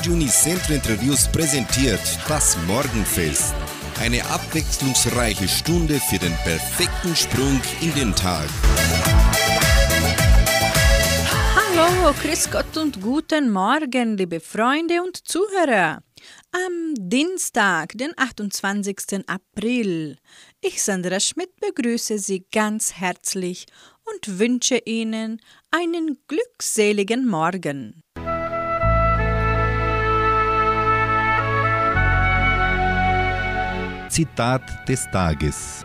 Radio 0.00 0.14
Unicentro 0.14 0.72
Entre 0.72 0.98
Rios 0.98 1.28
präsentiert 1.28 2.00
das 2.26 2.56
Morgenfest. 2.66 3.54
Eine 4.00 4.24
abwechslungsreiche 4.24 5.46
Stunde 5.46 6.00
für 6.00 6.16
den 6.16 6.32
perfekten 6.42 7.14
Sprung 7.14 7.60
in 7.82 7.92
den 7.92 8.14
Tag. 8.14 8.48
Hallo, 11.54 12.14
Grüß 12.22 12.50
Gott 12.50 12.78
und 12.78 13.02
guten 13.02 13.50
Morgen, 13.50 14.16
liebe 14.16 14.40
Freunde 14.40 15.02
und 15.02 15.18
Zuhörer. 15.28 16.02
Am 16.50 16.94
Dienstag, 16.96 17.92
den 17.92 18.14
28. 18.16 19.28
April. 19.28 20.16
Ich, 20.62 20.82
Sandra 20.82 21.20
Schmidt, 21.20 21.54
begrüße 21.60 22.18
Sie 22.18 22.46
ganz 22.50 22.94
herzlich 22.94 23.66
und 24.04 24.38
wünsche 24.38 24.78
Ihnen 24.78 25.42
einen 25.70 26.16
glückseligen 26.26 27.28
Morgen. 27.28 28.02
Zitat 34.10 34.62
des 34.88 35.08
Tages. 35.10 35.84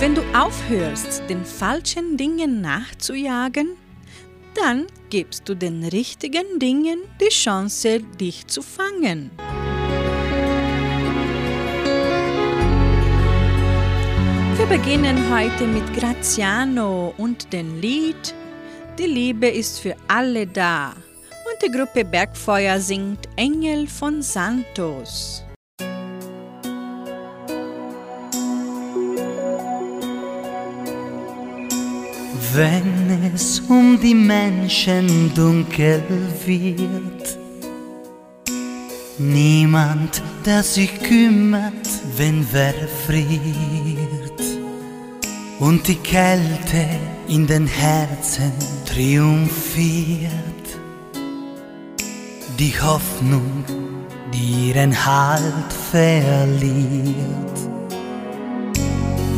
Wenn 0.00 0.14
du 0.14 0.22
aufhörst, 0.36 1.22
den 1.28 1.44
falschen 1.44 2.16
Dingen 2.16 2.60
nachzujagen, 2.60 3.76
dann 4.54 4.86
gibst 5.10 5.48
du 5.48 5.54
den 5.54 5.84
richtigen 5.84 6.58
Dingen 6.58 6.98
die 7.20 7.30
Chance, 7.30 8.00
dich 8.20 8.46
zu 8.46 8.62
fangen. 8.62 9.30
Wir 14.56 14.66
beginnen 14.66 15.16
heute 15.32 15.66
mit 15.66 15.94
Graziano 15.94 17.14
und 17.16 17.52
dem 17.52 17.80
Lied 17.80 18.34
Die 18.98 19.06
Liebe 19.06 19.48
ist 19.48 19.78
für 19.78 19.94
alle 20.08 20.46
da. 20.46 20.90
Und 20.90 21.62
die 21.62 21.70
Gruppe 21.70 22.04
Bergfeuer 22.04 22.80
singt 22.80 23.28
Engel 23.36 23.86
von 23.86 24.20
Santos. 24.20 25.44
Wenn 32.54 33.32
es 33.34 33.60
um 33.68 33.98
die 34.00 34.14
Menschen 34.14 35.32
dunkel 35.34 36.02
wird, 36.46 37.38
niemand, 39.18 40.22
der 40.46 40.62
sich 40.62 40.98
kümmert, 41.02 41.88
wenn 42.16 42.46
wer 42.50 42.74
friert 43.06 44.42
und 45.58 45.86
die 45.88 45.96
Kälte 45.96 46.86
in 47.28 47.46
den 47.46 47.66
Herzen 47.66 48.52
triumphiert, 48.86 50.30
die 52.58 52.72
Hoffnung, 52.80 53.64
die 54.32 54.68
ihren 54.70 54.94
Halt 55.04 55.72
verliert. 55.90 57.77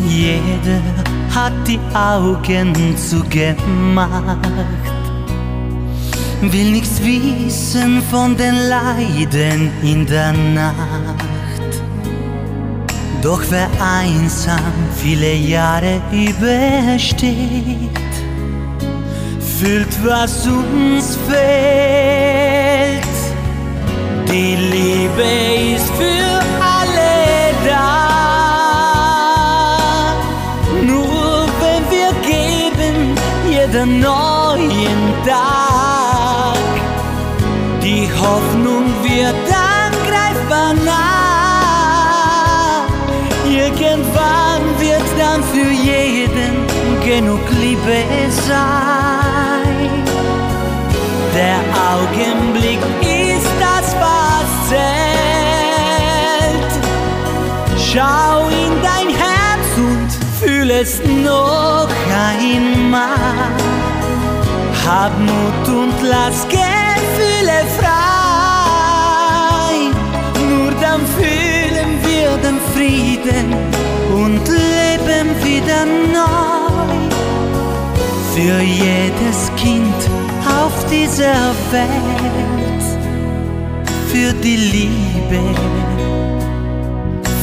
Jeder 0.08 0.82
hat 1.34 1.52
die 1.66 1.80
Augen 1.94 2.96
zugemacht, 2.96 4.38
will 6.40 6.70
nichts 6.72 7.00
wissen 7.02 8.02
von 8.10 8.36
den 8.36 8.54
Leiden 8.68 9.70
in 9.82 10.06
der 10.06 10.32
Nacht. 10.32 11.30
Doch 13.22 13.42
wer 13.50 13.68
einsam 13.78 14.72
viele 14.96 15.34
Jahre 15.34 16.00
übersteht, 16.10 17.90
fühlt, 19.58 20.04
was 20.04 20.46
uns 20.46 21.18
fehlt. 21.28 23.00
Die 24.26 24.56
Liebe 24.56 25.74
ist 25.74 25.90
für 25.90 26.39
jeden 33.80 34.00
neuen 34.00 35.00
Tag. 35.26 36.56
Die 37.82 38.08
Hoffnung 38.20 38.84
wird 39.02 39.34
dann 39.48 39.92
greifbar 40.08 40.74
nah. 40.84 42.86
Irgendwann 43.48 44.62
wird 44.78 45.08
dann 45.18 45.42
für 45.44 45.70
jeden 45.70 46.66
genug 47.04 47.40
Liebe 47.60 48.04
sein. 48.46 49.90
Der 51.34 51.60
Augenblick 51.90 52.80
ist 53.02 53.50
das, 53.60 53.96
was 54.04 54.48
zählt. 54.68 56.72
Schau 57.78 58.48
in 58.48 58.82
dein 58.82 58.99
es 60.70 61.00
noch 61.04 61.88
einmal. 62.10 63.50
Hab 64.86 65.18
Mut 65.18 65.68
und 65.68 65.94
lass 66.02 66.46
Gefühle 66.48 67.58
frei. 67.78 67.90
Nur 70.48 70.72
dann 70.80 71.00
fühlen 71.16 71.90
wir 72.06 72.36
den 72.38 72.58
Frieden 72.74 73.54
und 74.14 74.48
leben 74.48 75.28
wieder 75.44 75.84
neu. 76.12 76.70
Für 78.34 78.60
jedes 78.62 79.50
Kind 79.56 80.00
auf 80.46 80.74
dieser 80.90 81.54
Welt, 81.70 82.84
für 84.10 84.32
die 84.42 84.56
Liebe 84.56 85.40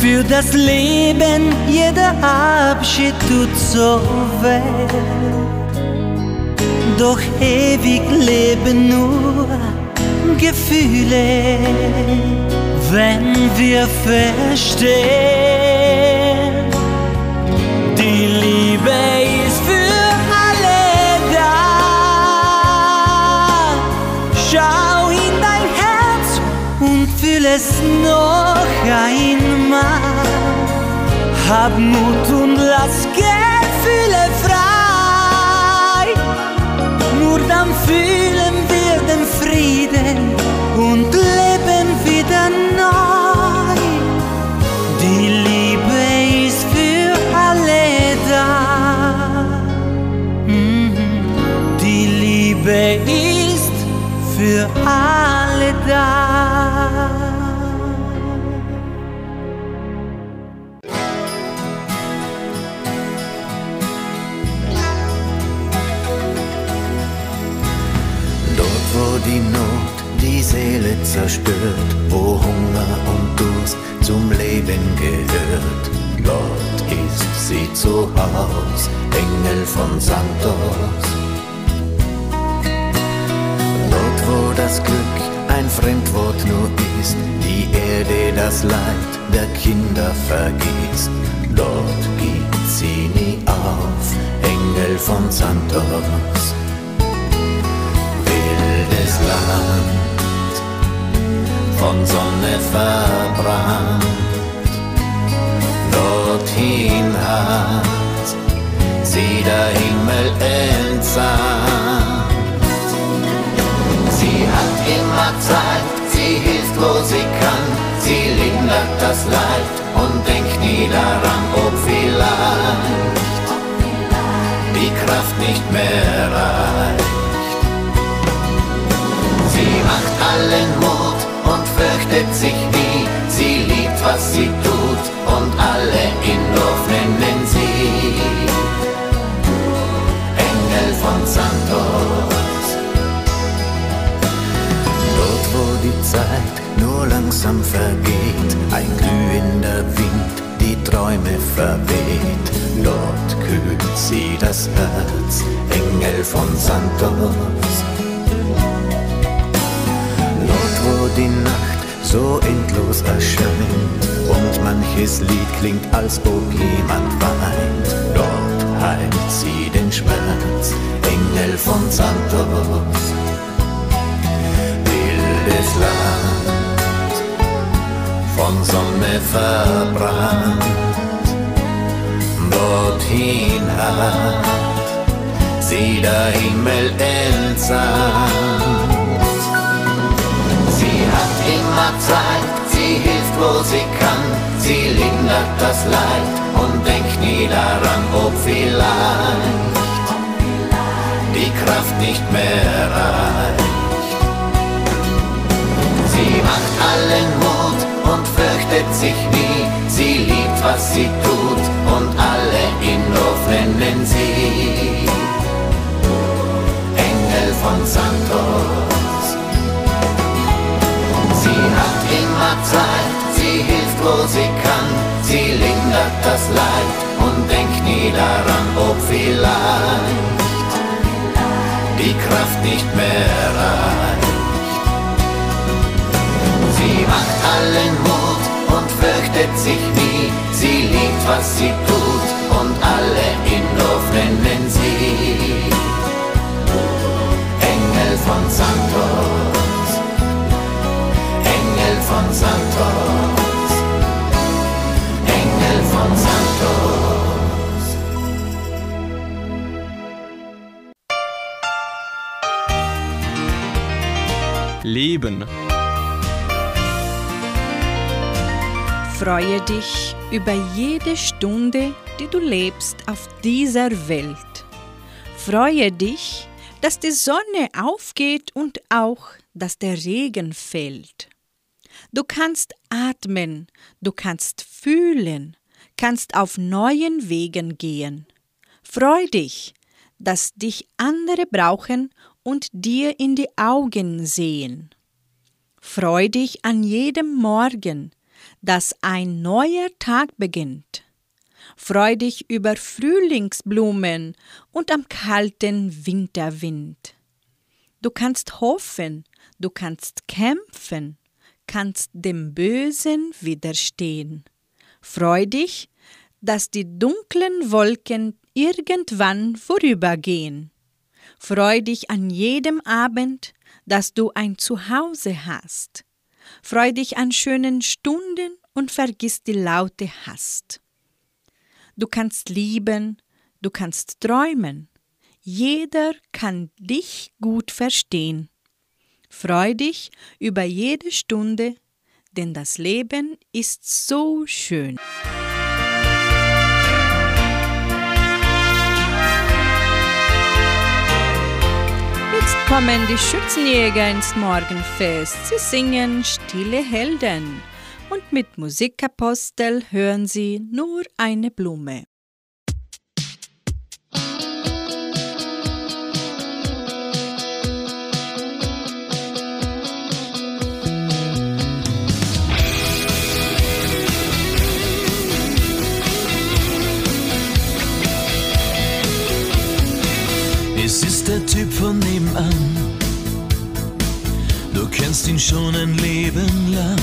für 0.07 0.23
das 0.23 0.53
Leben 0.53 1.53
jeder 1.67 2.13
Abschied 2.21 3.13
tut 3.27 3.53
so 3.57 3.99
weh. 4.41 4.87
Doch 6.97 7.19
ewig 7.41 8.03
leben 8.31 8.89
nur 8.89 9.47
Gefühle, 10.37 11.57
wenn 12.91 13.35
wir 13.57 13.87
verstehen. 14.05 14.97
Die 17.97 18.27
Liebe 18.43 19.16
und 26.87 27.07
fühl 27.19 27.45
es 27.45 27.67
noch 28.03 28.65
einmal. 28.83 30.27
Hab 31.49 31.77
Mut 31.77 32.27
und 32.41 32.55
lass 32.57 32.97
Gefühle 33.21 34.23
frei. 34.43 36.07
Nur 37.19 37.39
dann 37.51 37.69
fühlen 37.85 38.55
wir 38.73 38.95
den 39.11 39.23
Frieden 39.39 40.17
und 40.75 41.09
leben 41.13 41.87
wieder 42.09 42.45
neu. 42.81 43.79
Die 45.01 45.27
Liebe 45.47 45.99
ist 46.47 46.65
für 46.75 47.13
alle 47.47 47.85
da. 48.31 48.47
Mhm. 50.47 50.91
Die 51.81 52.05
Liebe 52.23 52.79
ist 53.53 53.77
für 54.37 54.67
alle 54.85 55.73
da. 55.87 56.26
Seele 70.57 70.95
zerstört, 71.03 71.91
wo 72.09 72.41
Hunger 72.43 72.91
und 73.11 73.39
Durst 73.39 73.77
zum 74.01 74.31
Leben 74.31 74.83
gehört. 74.97 75.85
Dort 76.25 76.81
ist 76.89 77.47
sie 77.47 77.71
zu 77.73 78.09
Haus, 78.15 78.89
Engel 79.23 79.63
von 79.67 80.01
Santos. 80.01 81.03
Dort, 83.91 84.19
wo 84.27 84.53
das 84.57 84.83
Glück 84.83 85.17
ein 85.55 85.69
Fremdwort 85.69 86.39
nur 86.47 86.69
ist, 86.99 87.15
die 87.45 87.67
Erde 87.91 88.35
das 88.35 88.63
Leid 88.63 89.11
der 89.31 89.45
Kinder 89.61 90.11
vergisst. 90.27 91.11
Dort 91.55 92.03
gibt 92.19 92.67
sie 92.67 93.11
nie 93.13 93.37
auf, 93.45 94.05
Engel 94.41 94.97
von 94.97 95.29
Santos 95.29 96.47
wildes 98.25 99.19
Land, 99.27 100.16
von 101.79 102.05
Sonne 102.05 102.59
verbrannt, 102.71 104.05
dorthin 105.91 107.13
hat 107.25 108.27
sie 109.03 109.43
der 109.49 109.69
Himmel 109.79 110.27
entsandt. 110.93 111.37
Sie 114.19 114.39
hat 114.55 114.75
immer 114.97 115.31
Zeit, 115.39 115.87
sie 116.13 116.33
hilft, 116.47 116.75
wo 116.81 116.91
sie 117.03 117.25
kann, 117.41 117.65
sie 117.99 118.23
lindert 118.39 118.93
das 118.99 119.19
Leid 119.25 119.75
und 120.01 120.27
denkt 120.27 120.59
nie 120.59 120.89
daran, 120.89 121.43
ob 121.65 121.73
vielleicht 121.85 123.47
die 124.75 124.91
Kraft 125.01 125.35
nicht 125.39 125.71
mehr 125.71 126.31
reicht. 126.37 127.07
Sie 129.53 129.73
macht 129.89 130.13
allen 130.31 130.69
Mut 130.79 130.86
fürchtet 132.17 132.66
manches 165.17 165.21
Lied 165.21 165.59
klingt, 165.59 165.93
als 165.93 166.19
ob 166.25 166.51
jemand 166.53 167.21
weint, 167.21 167.95
dort 168.13 168.81
heilt 168.81 169.13
sie 169.29 169.69
den 169.69 169.91
Schmerz, 169.91 170.73
Engel 171.03 171.57
von 171.57 171.89
Santos. 171.89 173.13
Wildes 174.85 175.75
Land, 175.79 177.15
von 178.35 178.63
Sonne 178.63 179.19
verbrannt, 179.31 180.63
dorthin 182.51 183.63
hat 183.77 184.43
sie 185.61 186.01
der 186.01 186.31
Himmel 186.31 186.93
entsandt. 186.99 187.77
Sie 190.69 190.99
hat 191.13 191.35
immer 191.55 191.99
Zeit, 191.99 192.71
sie 192.71 192.99
hilft, 192.99 193.35
wo 193.39 193.63
sie 193.63 193.85
kann, 193.99 194.46
sie 194.67 194.89
lindert 194.99 195.51
das 195.59 195.79
Leid 195.85 196.35
und 196.61 196.85
denkt 196.85 197.19
nie 197.21 197.47
daran, 197.47 198.03
ob 198.25 198.33
vielleicht 198.43 199.75
die 201.35 201.51
Kraft 201.61 201.95
nicht 202.01 202.25
mehr 202.33 202.81
reicht. 202.99 204.21
Sie 206.13 206.33
macht 206.49 206.73
allen 206.91 207.29
Mut 207.43 207.79
und 208.11 208.25
fürchtet 208.37 208.89
sich 208.93 209.19
nie, 209.37 209.59
sie 209.87 210.17
liebt, 210.31 210.59
was 210.63 210.93
sie 210.93 211.09
tut 211.23 211.63
und 211.95 212.09
alle 212.19 212.63
in 212.91 213.01
Dorf 213.15 213.43
nennen 213.49 214.05
sie 214.05 215.07
Engel 217.07 217.47
von 217.63 217.79
Santos. 217.85 219.25
Sie 221.41 221.61
hat 221.79 221.99
immer 222.19 222.53
Zeit, 222.73 223.26
sie 223.47 223.61
hilft, 223.71 223.99
wo 224.03 224.15
sie 224.27 224.49
kann, 224.63 224.89
sie 225.21 225.45
lindert 225.63 226.17
das 226.23 226.43
Leid 226.61 226.97
und 227.25 227.49
denkt 227.49 227.83
nie 227.83 228.11
daran, 228.11 228.67
ob 228.89 228.97
vielleicht 229.09 230.37
die 231.99 232.15
Kraft 232.25 232.59
nicht 232.63 232.89
mehr 232.95 233.43
reicht. 233.61 234.35
Sie 236.77 236.97
macht 237.13 237.37
allen 237.55 237.93
Mut 238.07 238.43
und 238.75 238.87
fürchtet 239.01 239.53
sich 239.57 239.83
nie, 240.01 240.23
sie 240.51 240.79
liebt, 240.93 241.23
was 241.27 241.57
sie 241.57 241.73
tut 241.89 242.27
und 242.59 242.73
alle 242.95 243.27
in 243.55 243.65
Dorf 243.79 244.06
Freue 269.27 269.59
dich 269.65 270.15
über 270.31 270.53
jede 270.73 271.17
Stunde, 271.17 271.93
die 272.17 272.27
du 272.27 272.39
lebst 272.39 272.95
auf 273.09 273.27
dieser 273.41 273.91
Welt. 274.07 274.65
Freue 275.35 275.91
dich, 275.91 276.47
dass 276.79 276.97
die 276.97 277.11
Sonne 277.11 277.67
aufgeht 277.77 278.55
und 278.55 278.79
auch, 278.87 279.31
dass 279.53 279.77
der 279.79 279.97
Regen 279.97 280.53
fällt. 280.53 281.27
Du 282.13 282.23
kannst 282.23 282.73
atmen, 282.87 283.67
du 283.99 284.13
kannst 284.13 284.61
fühlen, 284.61 285.57
kannst 285.97 286.33
auf 286.33 286.57
neuen 286.57 287.27
Wegen 287.27 287.77
gehen. 287.77 288.27
Freu 288.81 289.27
dich, 289.27 289.73
dass 290.19 290.53
dich 290.53 290.87
andere 290.95 291.45
brauchen 291.51 292.11
und 292.43 292.69
dir 292.71 293.19
in 293.19 293.35
die 293.35 293.49
Augen 293.57 294.25
sehen. 294.25 294.89
Freu 295.81 296.29
dich 296.29 296.63
an 296.63 296.81
jedem 296.81 297.35
Morgen, 297.35 298.11
dass 298.61 298.95
ein 299.01 299.41
neuer 299.41 299.89
Tag 299.99 300.29
beginnt. 300.37 301.03
Freu 301.75 302.15
dich 302.15 302.49
über 302.49 302.75
Frühlingsblumen 302.75 304.35
und 304.71 304.91
am 304.91 305.07
kalten 305.09 306.05
Winterwind. 306.05 307.15
Du 308.01 308.09
kannst 308.09 308.61
hoffen, 308.61 309.25
du 309.59 309.69
kannst 309.69 310.27
kämpfen, 310.27 311.17
kannst 311.65 312.09
dem 312.13 312.53
Bösen 312.53 313.31
widerstehen. 313.41 314.45
Freu 315.01 315.45
dich, 315.45 315.89
dass 316.41 316.69
die 316.69 316.85
dunklen 316.97 317.71
Wolken 317.71 318.39
irgendwann 318.53 319.55
vorübergehen. 319.55 320.71
Freu 321.39 321.81
dich 321.81 322.09
an 322.09 322.29
jedem 322.29 322.81
Abend, 322.81 323.53
dass 323.85 324.13
du 324.13 324.31
ein 324.33 324.57
Zuhause 324.57 325.45
hast. 325.45 326.03
Freu 326.61 326.91
dich 326.91 327.17
an 327.17 327.31
schönen 327.31 327.81
Stunden 327.81 328.57
und 328.73 328.91
vergiss 328.91 329.43
die 329.43 329.53
laute 329.53 330.09
Hast. 330.25 330.81
Du 331.95 332.07
kannst 332.07 332.49
lieben, 332.49 333.17
du 333.61 333.69
kannst 333.69 334.21
träumen. 334.21 334.89
Jeder 335.41 336.13
kann 336.31 336.71
dich 336.77 337.31
gut 337.41 337.71
verstehen. 337.71 338.49
Freu 339.29 339.73
dich 339.73 340.11
über 340.39 340.63
jede 340.63 341.11
Stunde, 341.11 341.75
denn 342.31 342.53
das 342.53 342.77
Leben 342.77 343.37
ist 343.51 344.07
so 344.07 344.45
schön. 344.45 344.99
Kommen 352.67 353.07
die 353.07 353.17
Schützenjäger 353.17 354.11
ins 354.11 354.35
Morgenfest. 354.35 355.37
Sie 355.47 355.57
singen 355.57 356.21
Stille 356.23 356.83
Helden. 356.83 357.61
Und 358.09 358.33
mit 358.33 358.57
Musikapostel 358.57 359.83
hören 359.89 360.27
Sie 360.27 360.59
nur 360.59 361.03
eine 361.15 361.49
Blume. 361.49 362.03
Von 381.79 381.99
nebenan. 381.99 382.53
Du 384.73 384.87
kennst 384.87 385.27
ihn 385.27 385.39
schon 385.39 385.75
ein 385.75 385.97
Leben 385.97 386.73
lang. 386.73 387.01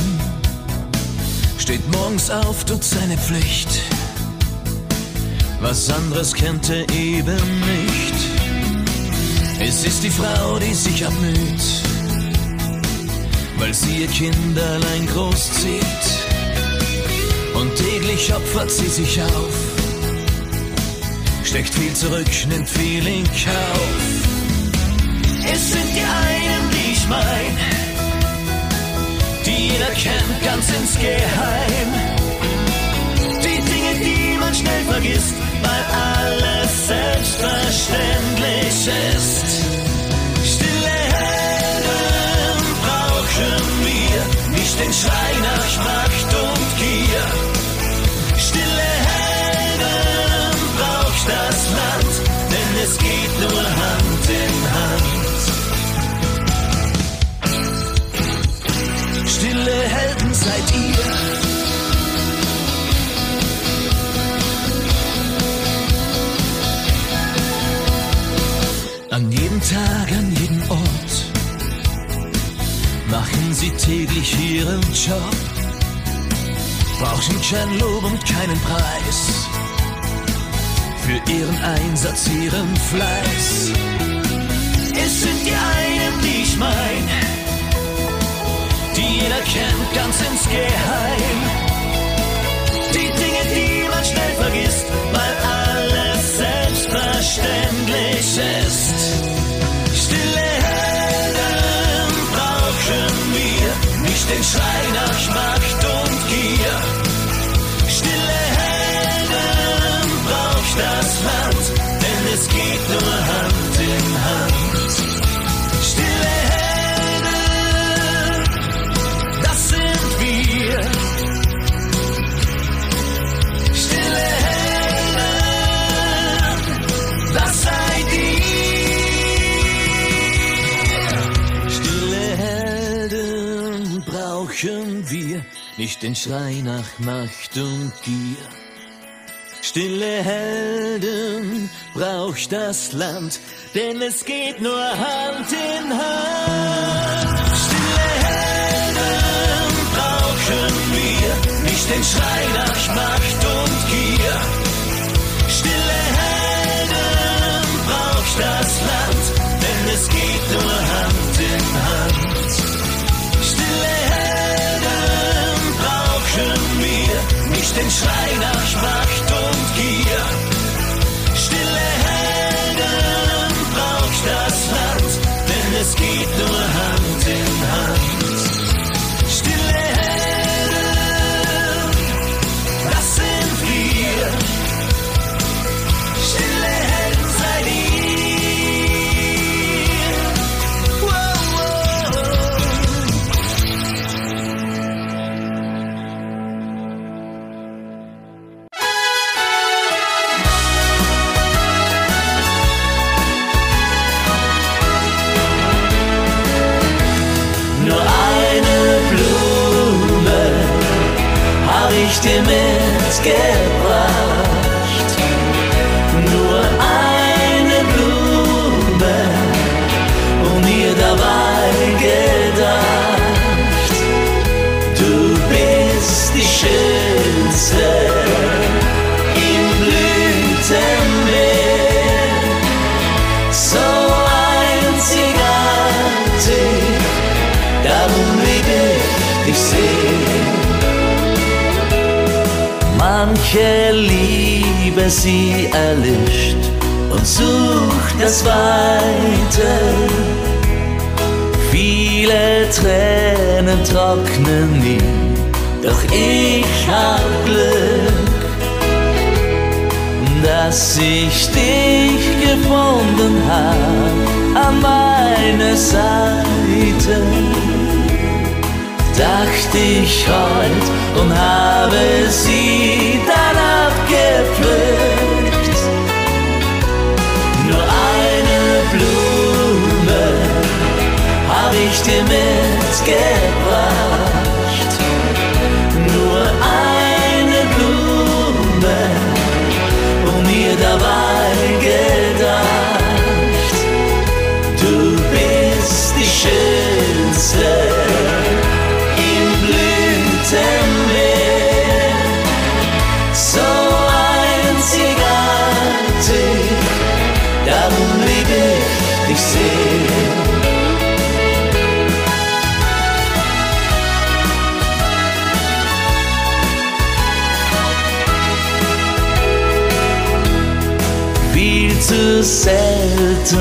Steht 1.58 1.80
morgens 1.92 2.30
auf, 2.30 2.64
tut 2.64 2.82
seine 2.82 3.16
Pflicht. 3.16 3.68
Was 5.60 5.90
anderes 5.90 6.34
kennt 6.34 6.68
er 6.70 6.88
eben 6.90 7.44
nicht. 7.72 8.14
Es 9.60 9.84
ist 9.84 10.02
die 10.02 10.10
Frau, 10.10 10.58
die 10.58 10.74
sich 10.74 11.06
abmüht, 11.06 11.64
weil 13.58 13.72
sie 13.72 14.02
ihr 14.02 14.08
Kinderlein 14.08 15.06
großzieht. 15.12 16.04
Und 17.54 17.74
täglich 17.76 18.34
opfert 18.34 18.70
sie 18.70 18.88
sich 18.88 19.22
auf 19.22 19.74
steckt 21.54 21.74
viel 21.74 21.92
zurück, 21.92 22.26
nimmt 22.48 22.68
viel 22.68 23.06
in 23.06 23.22
Kauf. 23.26 24.23
Es 25.52 25.72
sind 25.72 25.94
die 25.94 26.00
einen, 26.00 26.70
die 26.70 26.92
ich 26.92 27.06
mein, 27.08 27.58
die 29.44 29.68
jeder 29.68 29.90
kennt, 29.90 30.42
ganz 30.44 30.70
insgeheim. 30.70 31.92
Die 33.42 33.60
Dinge, 33.70 33.94
die 34.04 34.38
man 34.38 34.54
schnell 34.54 34.84
vergisst, 34.88 35.34
weil 35.62 35.84
alles 35.92 36.86
selbstverständlich 36.86 38.88
ist. 39.16 39.46
Stille 40.44 40.98
Helden 41.14 42.58
brauchen 42.84 43.64
wir, 43.84 44.22
nicht 44.58 44.76
den 44.80 44.92
Schrei 44.92 45.32
nach 45.50 45.72
Macht 45.84 46.30
und 46.42 46.68
Gier. 46.80 47.26
Stille 48.38 48.90
Helden 49.10 50.58
braucht 50.78 51.24
das 51.28 51.58
Land, 51.78 52.12
denn 52.50 52.70
es 52.82 52.92
geht 52.98 53.34
nur 53.40 53.62
Hand 53.62 54.03
Stille 59.44 59.82
Helden 59.82 60.32
seid 60.32 60.72
ihr. 60.72 61.04
An 69.10 69.30
jedem 69.30 69.60
Tag, 69.60 70.12
an 70.12 70.34
jedem 70.40 70.62
Ort 70.70 71.14
machen 73.10 73.52
sie 73.52 73.70
täglich 73.72 74.34
ihren 74.40 74.80
Job. 74.80 75.36
Brauchen 76.98 77.38
kein 77.42 77.78
Lob 77.78 78.02
und 78.02 78.24
keinen 78.24 78.58
Preis 78.60 79.46
für 81.04 81.20
ihren 81.30 81.62
Einsatz, 81.62 82.28
ihren 82.28 82.74
Fleiß. 82.76 83.72
Es 85.04 85.20
sind 85.20 85.44
die 85.44 85.52
einen, 85.52 86.20
die 86.22 86.42
ich 86.44 86.56
mein, 86.56 87.43
die 88.96 89.20
jeder 89.20 89.40
kennt, 89.40 89.94
ganz 89.94 90.20
insgeheim. 90.20 91.40
Die 92.94 93.10
Dinge, 93.20 93.42
die 93.54 93.88
man 93.88 94.04
schnell 94.04 94.34
vergisst, 94.38 94.86
weil 95.12 95.36
alles 95.58 96.36
selbstverständlich 96.38 98.38
ist. 98.66 98.98
Stille 100.02 100.48
Helden 100.68 102.10
brauchen 102.34 103.14
wir, 103.34 103.70
nicht 104.02 104.26
den 104.30 104.44
Schrei 104.44 104.82
nach 104.94 105.20
Macht 105.34 105.73
nicht 135.76 136.02
den 136.02 136.14
Schrei 136.14 136.60
nach 136.62 136.98
Macht 136.98 137.56
und 137.56 137.92
Gier. 138.02 138.36
Stille 139.62 140.22
Helden 140.22 141.70
braucht 141.94 142.52
das 142.52 142.92
Land, 142.92 143.40
denn 143.74 144.00
es 144.02 144.24
geht 144.24 144.60
nur 144.60 144.88
Hand 144.88 145.50
in 145.50 145.90
Hand. 145.90 147.56
Stille 147.64 148.08
Helden 148.28 149.74
brauchen 149.94 150.72
wir, 150.92 151.62
nicht 151.70 151.90
den 151.90 152.04
Schrei 152.04 152.42
nach 152.54 152.94
Macht 152.94 153.40
und 153.58 153.78
Gier. 153.90 154.36
Stille 155.48 156.00
Helden 156.20 157.64
braucht 157.88 158.38
das 158.38 158.80
Land, 158.80 159.03
den 167.76 167.90
Schrei 167.90 168.36
nach 168.40 168.82
Macht 168.82 169.32
und 169.32 169.74
Gier. 169.76 170.43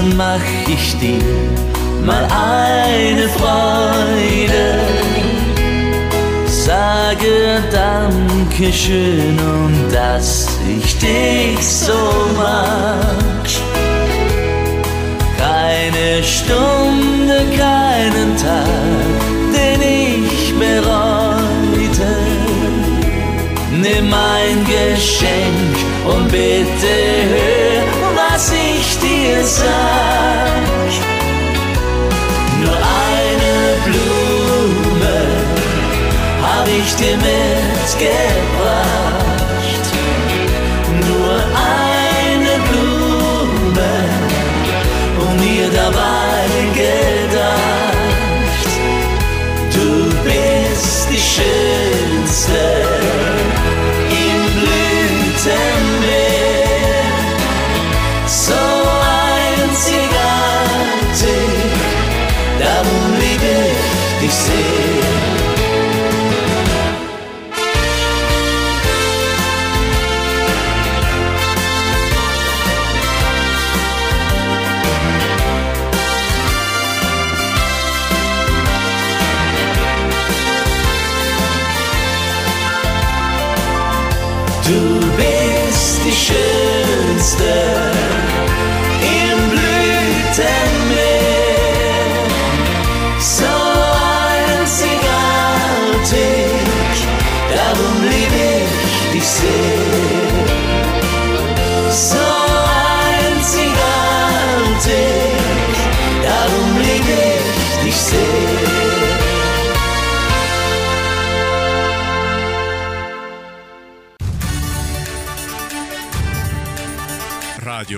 Selten 0.03 0.17
mach 0.17 0.41
ich 0.67 0.97
dir 0.99 1.19
mal 2.05 2.25
eine 2.25 3.27
Freude. 3.29 4.79
sage 6.47 7.63
Dankeschön 7.71 9.37
und 9.39 9.93
dass 9.93 10.47
ich 10.67 10.97
dich 10.99 11.59
so 11.59 11.93
mag. 12.37 13.43
Keine 15.37 16.23
Stunde, 16.23 17.45
keinen 17.57 18.37
Tag, 18.37 19.19
den 19.53 19.81
ich 19.81 20.53
bereute. 20.57 22.13
Nimm 23.71 24.13
ein 24.13 24.65
Geschenk 24.65 25.75
und 26.05 26.31
bitte 26.31 26.93
hör, 27.29 27.62
Nur 32.61 32.75
eine 32.75 33.55
Blume 33.85 35.17
hab 36.41 36.67
ich 36.67 36.95
dir 36.95 37.15
mitgebracht. 37.15 39.02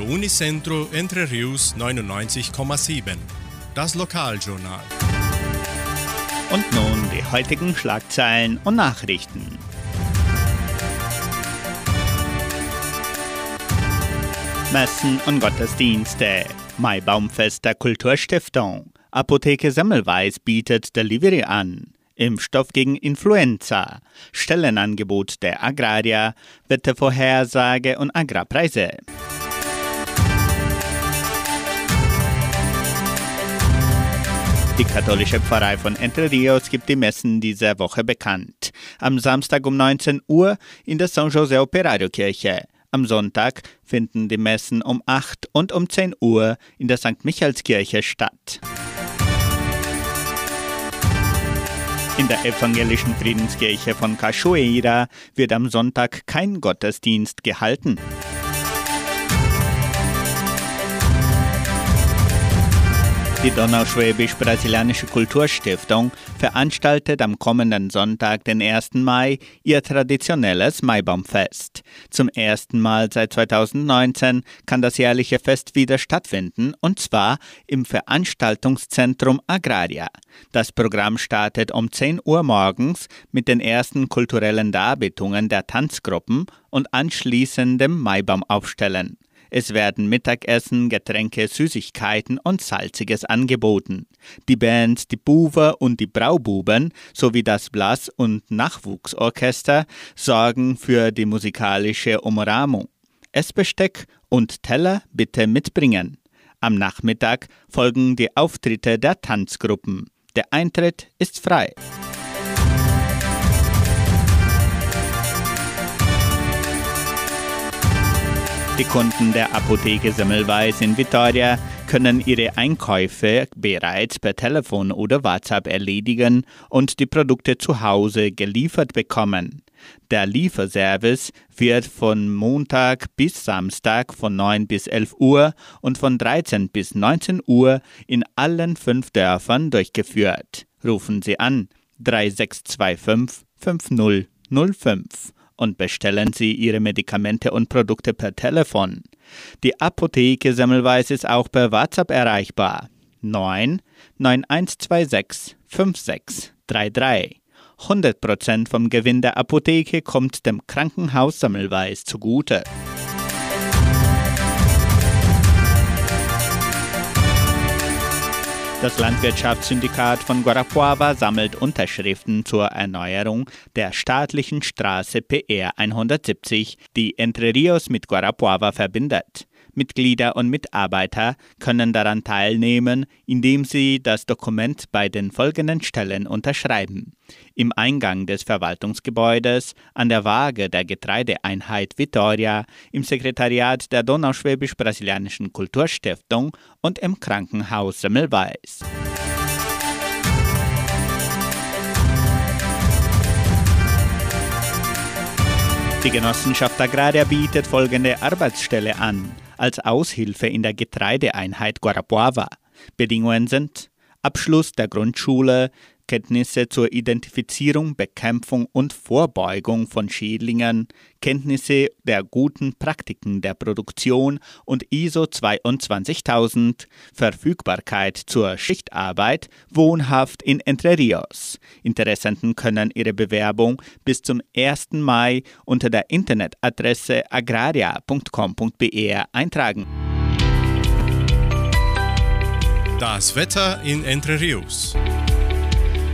Unicentro 0.08 0.88
Entre 0.94 1.32
Rius 1.32 1.76
99,7. 1.80 3.16
Das 3.74 3.96
Lokaljournal. 3.96 4.82
Und 6.52 6.72
nun 6.74 7.10
die 7.12 7.24
heutigen 7.32 7.76
Schlagzeilen 7.76 8.60
und 8.64 8.76
Nachrichten. 8.76 9.58
Messen 14.72 15.20
und 15.26 15.40
Gottesdienste. 15.40 16.46
Maibaumfest 16.78 17.66
der 17.66 17.74
Kulturstiftung. 17.74 18.92
Apotheke 19.10 19.72
Semmelweis 19.72 20.40
bietet 20.40 20.96
Delivery 20.96 21.44
an. 21.44 21.94
Impfstoff 22.14 22.68
gegen 22.74 22.96
Influenza. 22.96 24.02
Stellenangebot 24.32 25.42
der 25.42 25.64
Agrarier. 25.64 26.36
Wettervorhersage 26.68 27.98
und 27.98 28.16
Agrarpreise. 28.16 29.00
Die 34.78 34.84
katholische 34.84 35.40
Pfarrei 35.40 35.78
von 35.78 35.96
Entre 35.96 36.30
Rios 36.30 36.70
gibt 36.70 36.90
die 36.90 36.98
Messen 36.98 37.40
dieser 37.40 37.80
Woche 37.80 38.04
bekannt. 38.04 38.72
Am 39.00 39.20
Samstag 39.20 39.66
um 39.66 39.78
19 39.78 40.20
Uhr 40.28 40.58
in 40.84 40.98
der 40.98 41.08
San 41.08 41.30
José 41.30 41.62
Operario 41.62 42.10
Kirche. 42.10 42.66
Am 42.92 43.06
Sonntag 43.06 43.62
finden 43.86 44.28
die 44.28 44.38
Messen 44.38 44.82
um 44.82 45.02
8 45.06 45.48
und 45.54 45.72
um 45.72 45.88
10 45.88 46.14
Uhr 46.20 46.58
in 46.78 46.90
der 46.90 46.98
St. 46.98 47.24
Michaelskirche 47.24 48.04
statt. 48.04 48.60
In 52.18 52.28
der 52.28 52.44
evangelischen 52.44 53.16
Friedenskirche 53.16 53.96
von 53.96 54.18
Cachoeira 54.18 55.08
wird 55.36 55.54
am 55.54 55.70
Sonntag 55.70 56.28
kein 56.28 56.60
Gottesdienst 56.60 57.46
gehalten. 57.46 57.98
Die 63.46 63.52
Donauschwäbisch-Brasilianische 63.52 65.06
Kulturstiftung 65.06 66.12
veranstaltet 66.40 67.22
am 67.22 67.38
kommenden 67.38 67.92
Sonntag, 67.92 68.44
den 68.44 68.60
1. 68.60 68.96
Mai, 68.96 69.38
ihr 69.62 69.84
traditionelles 69.84 70.82
Maibaumfest. 70.82 71.84
Zum 72.10 72.28
ersten 72.30 72.80
Mal 72.80 73.12
seit 73.14 73.34
2019 73.34 74.42
kann 74.66 74.82
das 74.82 74.98
jährliche 74.98 75.38
Fest 75.38 75.76
wieder 75.76 76.00
stattfinden, 76.00 76.74
und 76.82 76.98
zwar 76.98 77.38
im 77.68 77.86
Veranstaltungszentrum 77.86 79.40
Agraria. 79.46 80.08
Das 80.52 80.72
Programm 80.72 81.20
startet 81.20 81.72
um 81.72 81.92
10 81.92 82.22
Uhr 82.26 82.42
morgens 82.42 83.10
mit 83.32 83.48
den 83.48 83.60
ersten 83.60 84.10
kulturellen 84.10 84.72
Darbietungen 84.72 85.50
der 85.50 85.68
Tanzgruppen 85.68 86.48
und 86.72 86.92
anschließendem 86.96 87.96
Maibaumaufstellen. 87.96 89.20
Es 89.58 89.74
werden 89.74 90.10
Mittagessen, 90.10 90.90
Getränke, 90.90 91.48
Süßigkeiten 91.48 92.40
und 92.44 92.60
Salziges 92.60 93.24
angeboten. 93.24 94.06
Die 94.50 94.58
Bands 94.58 95.08
Die 95.08 95.16
Buwer 95.16 95.78
und 95.80 96.02
die 96.02 96.08
Braububen 96.08 96.92
sowie 97.14 97.42
das 97.42 97.70
Blas- 97.70 98.10
und 98.10 98.52
Nachwuchsorchester 98.52 99.86
sorgen 100.14 100.76
für 100.76 101.14
die 101.14 101.26
musikalische 101.26 102.20
Umrahmung. 102.20 102.90
Essbesteck 103.32 104.08
und 104.28 104.62
Teller 104.62 105.04
bitte 105.14 105.48
mitbringen. 105.48 106.18
Am 106.60 106.76
Nachmittag 106.76 107.48
folgen 107.70 108.18
die 108.18 108.36
Auftritte 108.36 109.00
der 109.00 109.22
Tanzgruppen. 109.22 110.10
Der 110.36 110.52
Eintritt 110.52 111.08
ist 111.18 111.40
frei. 111.40 111.72
Die 118.78 118.84
Kunden 118.84 119.32
der 119.32 119.56
Apotheke 119.56 120.12
Semmelweis 120.12 120.82
in 120.82 120.98
Vitoria 120.98 121.58
können 121.88 122.22
ihre 122.26 122.58
Einkäufe 122.58 123.48
bereits 123.56 124.20
per 124.20 124.36
Telefon 124.36 124.92
oder 124.92 125.24
WhatsApp 125.24 125.68
erledigen 125.68 126.46
und 126.70 127.00
die 127.00 127.06
Produkte 127.06 127.58
zu 127.58 127.80
Hause 127.80 128.34
geliefert 128.34 128.92
bekommen. 128.92 129.62
Der 130.12 130.26
Lieferservice 130.26 131.32
wird 131.56 131.86
von 131.86 132.34
Montag 132.36 133.16
bis 133.16 133.46
Samstag 133.46 134.14
von 134.14 134.36
9 134.36 134.68
bis 134.68 134.88
11 134.88 135.16
Uhr 135.20 135.54
und 135.80 135.98
von 135.98 136.18
13 136.18 136.68
bis 136.68 136.96
19 136.96 137.42
Uhr 137.48 137.80
in 138.08 138.26
allen 138.36 138.76
fünf 138.76 139.10
Dörfern 139.12 139.70
durchgeführt. 139.70 140.66
Rufen 140.84 141.22
Sie 141.22 141.40
an 141.40 141.70
3625 142.00 143.46
5005 143.56 145.35
und 145.58 145.78
bestellen 145.78 146.34
Sie 146.34 146.54
Ihre 146.54 146.80
Medikamente 146.80 147.52
und 147.52 147.70
Produkte 147.70 148.14
per 148.14 148.36
Telefon. 148.36 149.04
Die 149.64 149.80
Apotheke 149.80 150.54
Semmelweis 150.54 151.12
ist 151.12 151.28
auch 151.28 151.50
per 151.52 151.72
WhatsApp 151.72 152.12
erreichbar. 152.12 152.90
9 153.22 153.82
9126 154.18 155.56
5633. 155.68 157.42
100% 157.80 158.70
vom 158.70 158.90
Gewinn 158.90 159.22
der 159.22 159.38
Apotheke 159.38 160.02
kommt 160.02 160.46
dem 160.46 160.66
Krankenhaus 160.68 161.40
Semmelweis 161.40 162.06
zugute. 162.06 162.64
Das 168.86 169.00
Landwirtschaftssyndikat 169.00 170.20
von 170.20 170.44
Guarapuava 170.44 171.16
sammelt 171.16 171.56
Unterschriften 171.56 172.46
zur 172.46 172.66
Erneuerung 172.66 173.50
der 173.76 173.92
staatlichen 173.94 174.62
Straße 174.62 175.24
PR 175.24 175.72
170, 175.76 176.78
die 176.96 177.18
Entre 177.18 177.56
Rios 177.56 177.90
mit 177.90 178.08
Guarapuava 178.08 178.74
verbindet. 178.74 179.48
Mitglieder 179.76 180.36
und 180.36 180.50
Mitarbeiter 180.50 181.36
können 181.60 181.94
daran 181.94 182.24
teilnehmen, 182.24 183.06
indem 183.26 183.66
sie 183.66 184.02
das 184.02 184.26
Dokument 184.26 184.86
bei 184.92 185.10
den 185.10 185.32
folgenden 185.32 185.82
Stellen 185.82 186.28
unterschreiben. 186.28 187.14
Im 187.54 187.72
Eingang 187.76 188.26
des 188.26 188.44
Verwaltungsgebäudes, 188.44 189.74
an 189.94 190.10
der 190.10 190.24
Waage 190.24 190.70
der 190.70 190.86
Getreideeinheit 190.86 191.94
Vitoria, 191.98 192.66
im 192.92 193.04
Sekretariat 193.04 193.92
der 193.92 194.04
Donauschwäbisch-Brasilianischen 194.04 195.54
Kulturstiftung 195.54 196.56
und 196.82 197.00
im 197.00 197.20
Krankenhaus 197.20 198.02
Semmelweis. 198.02 198.80
Die 206.04 206.12
Genossenschaft 206.12 206.80
Agraria 206.80 207.24
bietet 207.24 207.66
folgende 207.66 208.22
Arbeitsstelle 208.22 208.96
an 209.00 209.32
als 209.58 209.80
Aushilfe 209.80 210.48
in 210.48 210.64
der 210.64 210.74
Getreideeinheit 210.74 211.82
Guarapuava. 211.82 212.48
Bedingungen 212.98 213.48
sind 213.48 213.90
Abschluss 214.22 214.72
der 214.72 214.88
Grundschule, 214.88 215.72
Kenntnisse 216.08 216.70
zur 216.70 216.92
Identifizierung, 216.92 217.96
Bekämpfung 217.96 218.68
und 218.72 218.94
Vorbeugung 218.94 219.88
von 219.88 220.10
Schädlingen, 220.10 220.88
Kenntnisse 221.22 221.88
der 222.04 222.24
guten 222.24 222.74
Praktiken 222.78 223.42
der 223.42 223.56
Produktion 223.56 224.40
und 224.66 224.86
ISO 224.92 225.26
22000, 225.26 226.88
Verfügbarkeit 227.14 228.18
zur 228.18 228.58
Schichtarbeit, 228.58 229.50
wohnhaft 229.70 230.44
in 230.44 230.60
Entre 230.60 230.98
Rios. 230.98 231.60
Interessenten 231.84 232.56
können 232.56 232.92
ihre 232.94 233.14
Bewerbung 233.14 233.82
bis 234.04 234.22
zum 234.22 234.42
1. 234.56 234.90
Mai 234.92 235.44
unter 235.66 235.90
der 235.90 236.10
Internetadresse 236.10 237.24
agraria.com.br 237.32 239.24
eintragen. 239.32 239.88
Das 243.00 243.36
Wetter 243.36 243.82
in 243.84 244.06
Entre 244.06 244.40
Rios. 244.40 244.96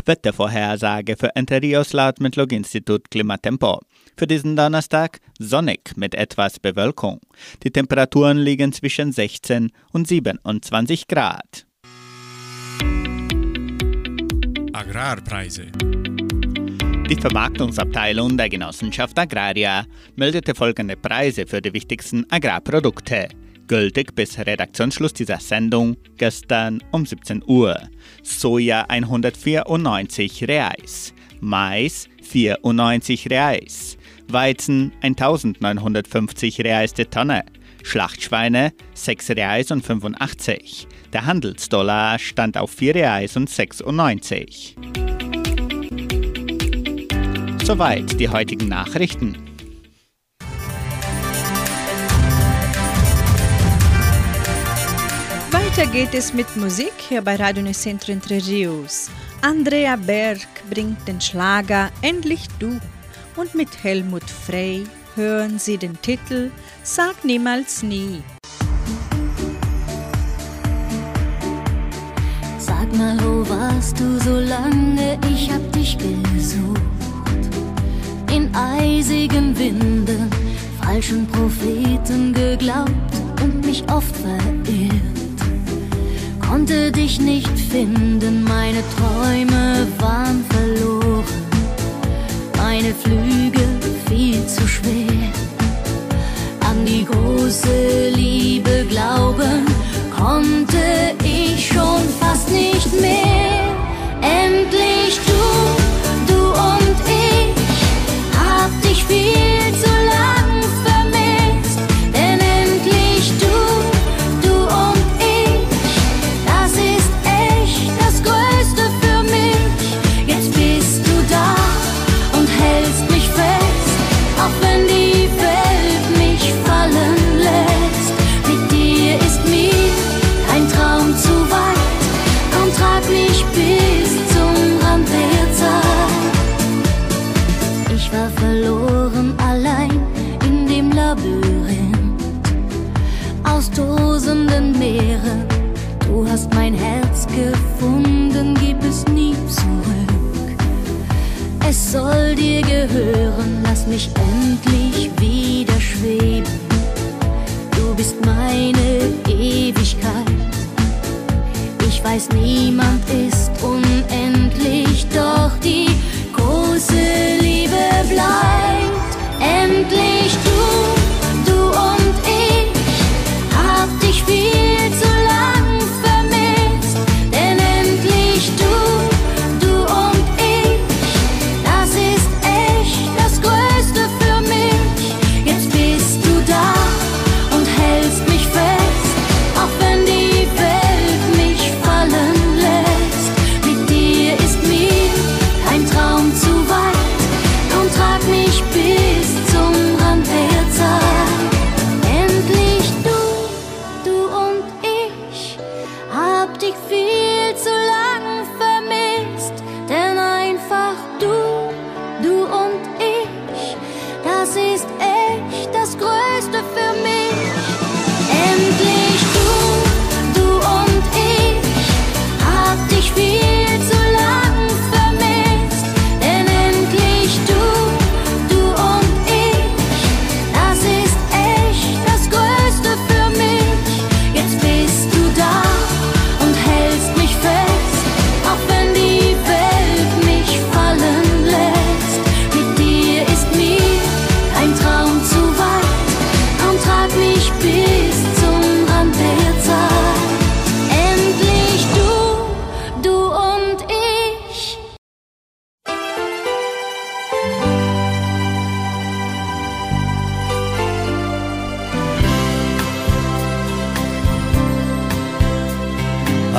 Wettervorhersage 0.08 1.16
für 1.18 1.36
Entre 1.36 1.62
Rios 1.62 1.94
laut 1.94 2.20
Metlog-Institut 2.20 3.10
Klimatempo. 3.12 3.80
Für 4.18 4.28
diesen 4.28 4.56
Donnerstag 4.56 5.20
sonnig 5.40 5.94
mit 5.96 6.16
etwas 6.16 6.60
Bewölkung. 6.60 7.20
Die 7.64 7.72
Temperaturen 7.72 8.38
liegen 8.38 8.74
zwischen 8.74 9.12
16 9.12 9.72
und 9.92 10.08
27 10.08 11.08
Grad. 11.08 11.66
Agrarpreise. 14.74 15.68
Die 17.10 17.16
Vermarktungsabteilung 17.16 18.38
der 18.38 18.50
Genossenschaft 18.50 19.20
Agraria 19.20 19.86
meldete 20.16 20.56
folgende 20.56 20.96
Preise 20.96 21.46
für 21.46 21.62
die 21.62 21.74
wichtigsten 21.74 22.26
Agrarprodukte 22.30 23.28
gültig 23.72 24.16
bis 24.16 24.38
Redaktionsschluss 24.38 25.14
dieser 25.14 25.40
Sendung 25.40 25.96
gestern 26.18 26.84
um 26.92 27.06
17 27.06 27.42
Uhr. 27.48 27.80
Soja 28.22 28.82
194 28.90 30.46
Reais, 30.46 31.14
Mais 31.40 32.10
94 32.22 33.30
Reais, 33.30 33.98
Weizen 34.28 34.92
1950 35.00 36.60
Reais 36.60 36.94
die 36.94 37.06
Tonne, 37.06 37.46
Schlachtschweine 37.82 38.74
6 38.94 39.30
Reais 39.30 39.72
und 39.72 39.86
85. 39.86 40.90
Der 41.14 41.26
Handelsdollar 41.26 42.20
stand 42.20 42.58
auf 42.58 42.72
4 42.72 42.96
Reais 42.96 43.38
und 43.38 43.50
96. 43.50 44.76
Soweit 47.64 48.20
die 48.20 48.28
heutigen 48.28 48.68
Nachrichten. 48.68 49.51
Weiter 55.72 55.90
geht 55.90 56.14
es 56.14 56.34
mit 56.34 56.58
Musik 56.58 56.92
hier 56.98 57.22
bei 57.22 57.38
Radio 57.38 57.64
Nicentro 57.64 58.12
Entre 58.12 58.46
Rios. 58.46 59.10
Andrea 59.42 59.96
Berg 59.96 60.50
bringt 60.70 61.08
den 61.08 61.22
Schlager 61.22 61.90
Endlich 62.02 62.46
Du 62.60 62.78
und 63.38 63.56
mit 63.56 63.70
Helmut 63.82 64.30
Frey 64.30 64.84
hören 65.16 65.60
Sie 65.60 65.78
den 65.78 65.98
Titel 66.02 66.52
Sag 66.84 67.24
niemals 67.24 67.84
nie. 67.84 68.22
Sag 72.60 72.94
mal, 72.98 73.18
wo 73.24 73.50
warst 73.50 73.98
du 73.98 74.20
so 74.20 74.40
lange? 74.42 75.18
Ich 75.34 75.50
hab 75.50 75.72
dich 75.72 75.98
gesucht. 75.98 76.82
In 78.30 78.54
eisigen 78.54 79.58
Winden, 79.58 80.30
falschen 80.82 81.26
Propheten 81.28 82.34
geglaubt 82.34 83.14
und 83.42 83.66
mich 83.66 83.90
oft 83.90 84.14
verirrt 84.18 85.21
konnte 86.52 86.92
dich 86.92 87.22
nicht 87.22 87.58
finden, 87.72 88.44
meine 88.44 88.84
Träume 88.98 89.88
waren 90.00 90.44
verloren, 90.50 91.24
meine 92.58 92.94
Flügel 92.94 93.80
viel 94.10 94.46
zu 94.48 94.68
schwer. 94.68 95.32
An 96.70 96.86
die 96.86 97.06
große 97.06 98.10
Liebe 98.14 98.86
glauben 98.90 99.66
konnte 100.14 101.16
ich 101.24 101.68
schon 101.68 102.04
fast 102.20 102.52
nicht 102.52 103.00
mehr. 103.00 103.74
Endlich 104.22 105.20
du, 105.28 106.34
du 106.34 106.42
und 106.50 106.98
ich, 107.08 107.56
hab 108.38 108.72
dich 108.82 109.06
viel 109.06 109.51
lass 153.82 153.88
mich 153.88 154.10
endlich 154.15 155.10
wieder 155.20 155.80
schweben. 155.80 156.50
Du 157.72 157.96
bist 157.96 158.15
meine 158.26 159.13
Ewigkeit. 159.28 160.26
Ich 161.88 162.04
weiß, 162.04 162.30
niemand 162.30 163.04
ist 163.10 163.31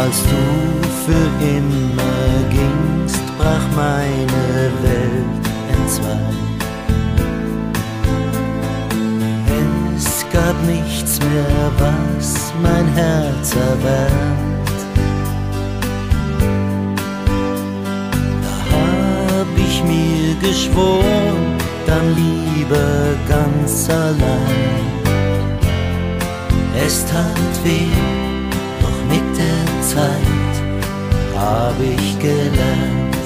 Als 0.03 0.21
du 0.25 0.89
für 1.07 1.47
immer 1.47 2.51
gingst, 2.51 3.23
brach 3.39 3.67
meine 3.77 4.73
Welt 4.83 5.45
entzwei. 5.71 6.19
Es 9.97 10.27
gab 10.33 10.57
nichts 10.67 11.21
mehr, 11.21 11.71
was 11.79 12.53
mein 12.61 12.87
Herz 12.95 13.55
erwärmt. 13.55 14.79
Da 18.43 18.57
hab 18.75 19.47
ich 19.57 19.85
mir 19.85 20.35
geschworen, 20.43 21.59
dann 21.87 22.17
lieber 22.17 23.15
ganz 23.29 23.89
allein. 23.89 24.83
Es 26.85 27.07
tat 27.07 27.55
weh 27.63 28.32
Zeit 29.95 30.55
hab 31.37 31.75
ich 31.81 32.19
gelernt. 32.19 33.17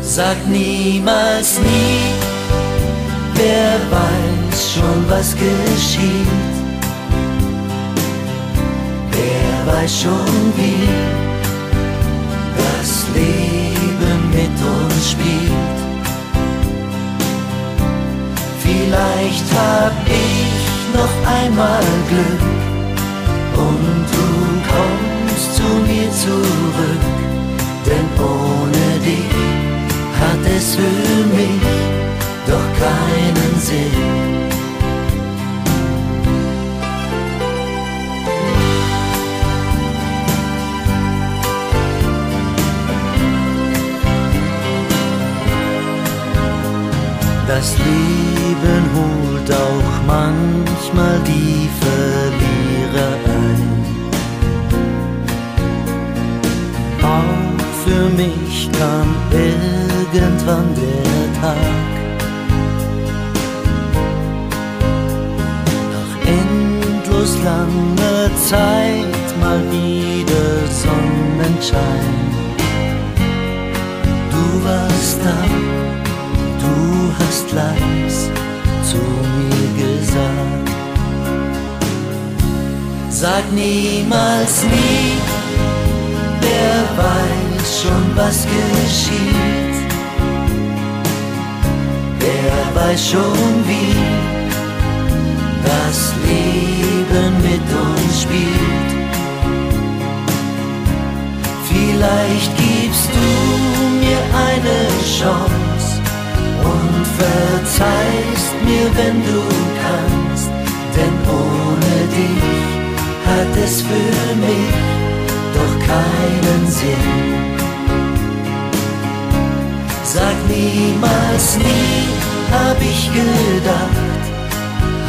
Sag 0.00 0.36
niemals 0.48 1.58
nie, 1.58 2.12
wer 3.34 3.74
weiß 3.94 4.74
schon, 4.74 5.00
was 5.08 5.34
geschieht. 5.34 6.54
Wer 9.10 9.72
weiß 9.72 10.02
schon, 10.02 10.34
wie 10.56 10.88
das 12.62 12.90
Leben 13.14 14.20
mit 14.38 14.56
uns 14.76 15.10
spielt. 15.12 15.78
Vielleicht 18.62 19.48
hab 19.62 19.92
ich 20.06 20.94
noch 20.94 21.14
einmal 21.40 21.84
Glück 22.08 22.67
und 23.58 24.06
du 24.14 24.26
kommst 24.72 25.56
zu 25.56 25.68
mir 25.88 26.10
zurück, 26.12 27.04
denn 27.86 28.06
ohne 28.18 28.86
dich 29.04 29.34
hat 30.20 30.42
es 30.56 30.76
für 30.76 31.36
mich 31.36 31.62
doch 32.46 32.68
keinen 32.84 33.60
Sinn. 33.60 34.38
Das 47.48 47.76
Leben 47.78 48.84
holt 48.94 49.50
auch 49.52 50.06
manchmal 50.06 51.18
die 51.26 51.68
Verlierer 51.80 52.37
Auch 57.16 57.64
für 57.84 58.04
mich 58.20 58.68
kam 58.78 59.08
irgendwann 59.30 60.68
der 60.74 61.40
Tag. 61.40 61.88
Nach 65.94 66.14
endlos 66.38 67.32
langer 67.44 68.28
Zeit 68.50 69.28
mal 69.40 69.60
wieder 69.70 70.48
Sonnenschein. 70.82 72.16
Du 74.30 74.44
warst 74.64 75.18
da 75.24 75.68
hast 77.28 77.52
leis 77.52 78.30
zu 78.82 78.96
mir 78.96 79.68
gesagt. 79.82 80.70
Sag 83.10 83.44
niemals 83.52 84.64
nie, 84.64 85.37
weiß 86.98 87.82
schon, 87.82 88.04
was 88.16 88.46
geschieht. 88.54 89.78
Wer 92.18 92.82
weiß 92.82 93.10
schon, 93.10 93.54
wie 93.66 93.94
das 95.64 96.12
Leben 96.26 97.32
mit 97.48 97.66
uns 97.86 98.22
spielt. 98.22 98.90
Vielleicht 101.68 102.52
gibst 102.56 103.10
du 103.16 103.28
mir 104.02 104.20
eine 104.48 104.80
Chance 105.18 105.88
und 106.72 107.02
verzeihst 107.20 108.54
mir, 108.64 108.86
wenn 108.98 109.18
du 109.30 109.40
kannst, 109.82 110.50
denn 110.96 111.14
ohne 111.28 111.96
dich 112.16 112.68
hat 113.26 113.64
es 113.64 113.82
für 113.82 114.36
mich 114.36 114.97
doch 115.54 115.74
keinen 115.92 116.66
Sinn. 116.66 117.08
Sag 120.04 120.36
niemals 120.48 121.58
nie, 121.58 122.08
hab 122.50 122.78
ich 122.80 123.10
gedacht, 123.12 124.22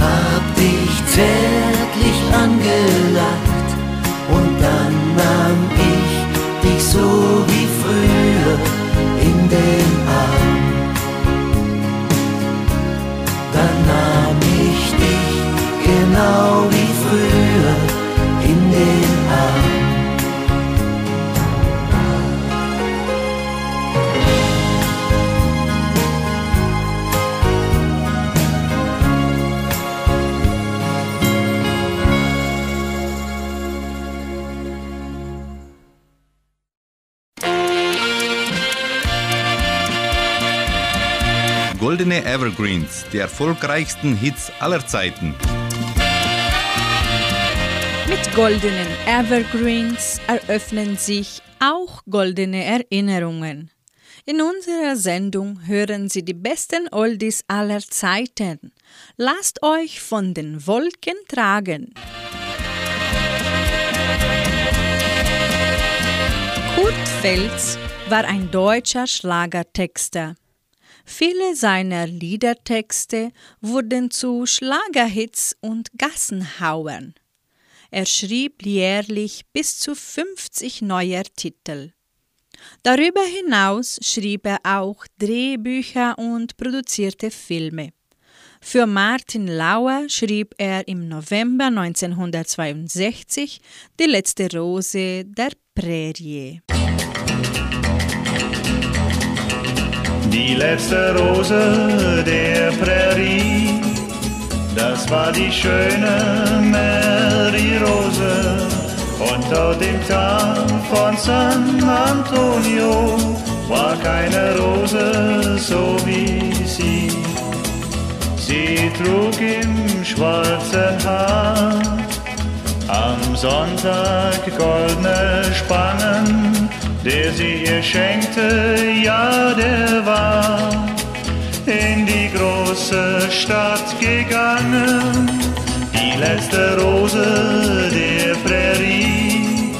hab 0.06 0.44
dich 0.56 0.94
zärtlich 1.16 2.20
angelacht 2.46 3.70
und 4.36 4.52
dann 4.62 4.94
nahm 5.22 5.60
ich 5.94 6.70
dich 6.70 6.84
so 6.84 7.08
wie 7.48 7.68
früher 7.82 8.56
in 9.22 9.50
den 9.50 10.08
Arm. 10.08 10.50
genau 16.10 16.70
wie 16.70 16.92
früher 17.02 17.76
in 18.50 18.72
den 18.72 19.04
Arm. 19.04 19.19
Evergreens, 42.30 43.06
die 43.12 43.18
erfolgreichsten 43.18 44.16
Hits 44.16 44.52
aller 44.60 44.86
Zeiten. 44.86 45.34
Mit 48.08 48.36
goldenen 48.36 48.88
Evergreens 49.08 50.22
eröffnen 50.28 50.96
sich 50.96 51.42
auch 51.60 52.04
goldene 52.08 52.64
Erinnerungen. 52.64 53.72
In 54.26 54.44
unserer 54.44 54.96
Sendung 54.96 55.66
hören 55.66 56.08
Sie 56.08 56.24
die 56.24 56.36
besten 56.36 56.88
Oldies 56.92 57.44
aller 57.48 57.80
Zeiten. 57.80 58.74
Lasst 59.18 59.64
euch 59.64 60.00
von 60.00 60.36
den 60.36 60.68
Wolken 60.68 61.18
tragen. 61.28 61.96
Kurt 66.76 67.08
Fels 67.22 67.80
war 68.08 68.24
ein 68.26 68.52
deutscher 68.52 69.08
Schlagertexter. 69.08 70.36
Viele 71.12 71.56
seiner 71.56 72.06
Liedertexte 72.06 73.32
wurden 73.62 74.12
zu 74.12 74.46
Schlagerhits 74.46 75.58
und 75.60 75.90
Gassenhauern. 75.98 77.16
Er 77.90 78.06
schrieb 78.06 78.64
jährlich 78.64 79.42
bis 79.52 79.80
zu 79.80 79.96
50 79.96 80.84
neuer 80.84 81.24
Titel. 81.36 81.92
Darüber 82.84 83.24
hinaus 83.24 83.98
schrieb 84.04 84.46
er 84.46 84.60
auch 84.64 85.04
Drehbücher 85.18 86.16
und 86.20 86.56
produzierte 86.58 87.32
Filme. 87.32 87.90
Für 88.62 88.86
Martin 88.86 89.48
Lauer 89.48 90.08
schrieb 90.10 90.54
er 90.60 90.88
im 90.88 91.10
November 91.10 91.66
1962 91.66 93.60
Die 94.00 94.06
letzte 94.06 94.48
Rose 94.56 95.26
der 95.26 95.52
Prärie. 95.74 96.62
Die 100.40 100.56
letzte 100.56 101.14
Rose 101.18 102.24
der 102.26 102.72
Prärie 102.82 103.82
das 104.74 105.10
war 105.10 105.34
die 105.34 105.52
schöne 105.52 106.62
Mary 106.62 107.72
Rose 107.84 108.66
unter 109.20 109.76
dem 109.76 110.00
Tag 110.08 110.70
von 110.92 111.18
San 111.18 111.84
Antonio 111.84 113.18
war 113.68 113.98
keine 113.98 114.58
Rose 114.58 115.58
so 115.58 115.98
wie 116.06 116.54
sie. 116.66 117.12
Sie 118.38 118.90
trug 118.98 119.38
im 119.42 120.06
schwarzen 120.06 120.96
Haar 121.06 121.82
am 122.88 123.36
Sonntag 123.36 124.42
goldene 124.58 125.44
Spangen, 125.54 126.70
der 127.04 127.32
sie 127.34 127.64
ihr 127.64 127.82
schenkte, 127.82 128.78
ja, 129.04 129.54
der 129.54 130.06
war 130.06 130.70
in 131.66 132.06
die 132.06 132.30
große 132.36 133.32
Stadt 133.32 133.96
gegangen. 134.00 135.30
Die 135.94 136.18
letzte 136.20 136.78
Rose 136.82 137.90
der 137.92 138.36
Prärie, 138.48 139.74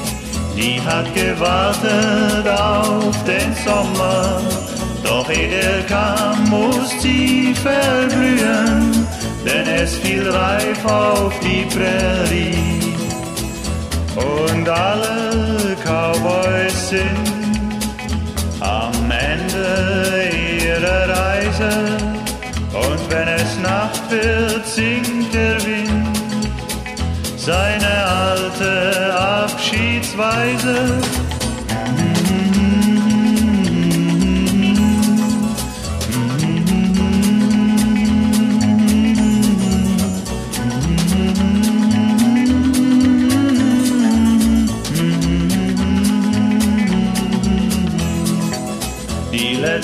die 0.56 0.80
hat 0.80 1.14
gewartet 1.14 2.46
auf 2.48 3.16
den 3.24 3.54
Sommer. 3.64 4.40
Doch 5.04 5.28
ehe 5.28 5.48
er 5.48 5.82
kam, 5.82 6.48
muss 6.48 6.90
sie 7.02 7.54
verblühen, 7.54 9.06
denn 9.44 9.66
es 9.66 9.96
fiel 9.96 10.28
reif 10.30 10.84
auf 10.86 11.32
die 11.40 11.66
Prärie. 11.74 12.94
Und 14.16 14.68
alle 14.68 15.49
Cowboys 15.49 15.49
sind 16.90 17.06
am 18.58 18.92
Ende 19.10 20.28
ihrer 20.60 21.08
Reise. 21.08 21.70
Und 22.72 23.00
wenn 23.10 23.28
es 23.28 23.58
Nacht 23.60 24.10
wird, 24.10 24.66
singt 24.66 25.32
der 25.32 25.64
Wind 25.64 26.18
seine 27.36 27.94
alte 28.06 29.16
Abschiedsweise. 29.16 30.99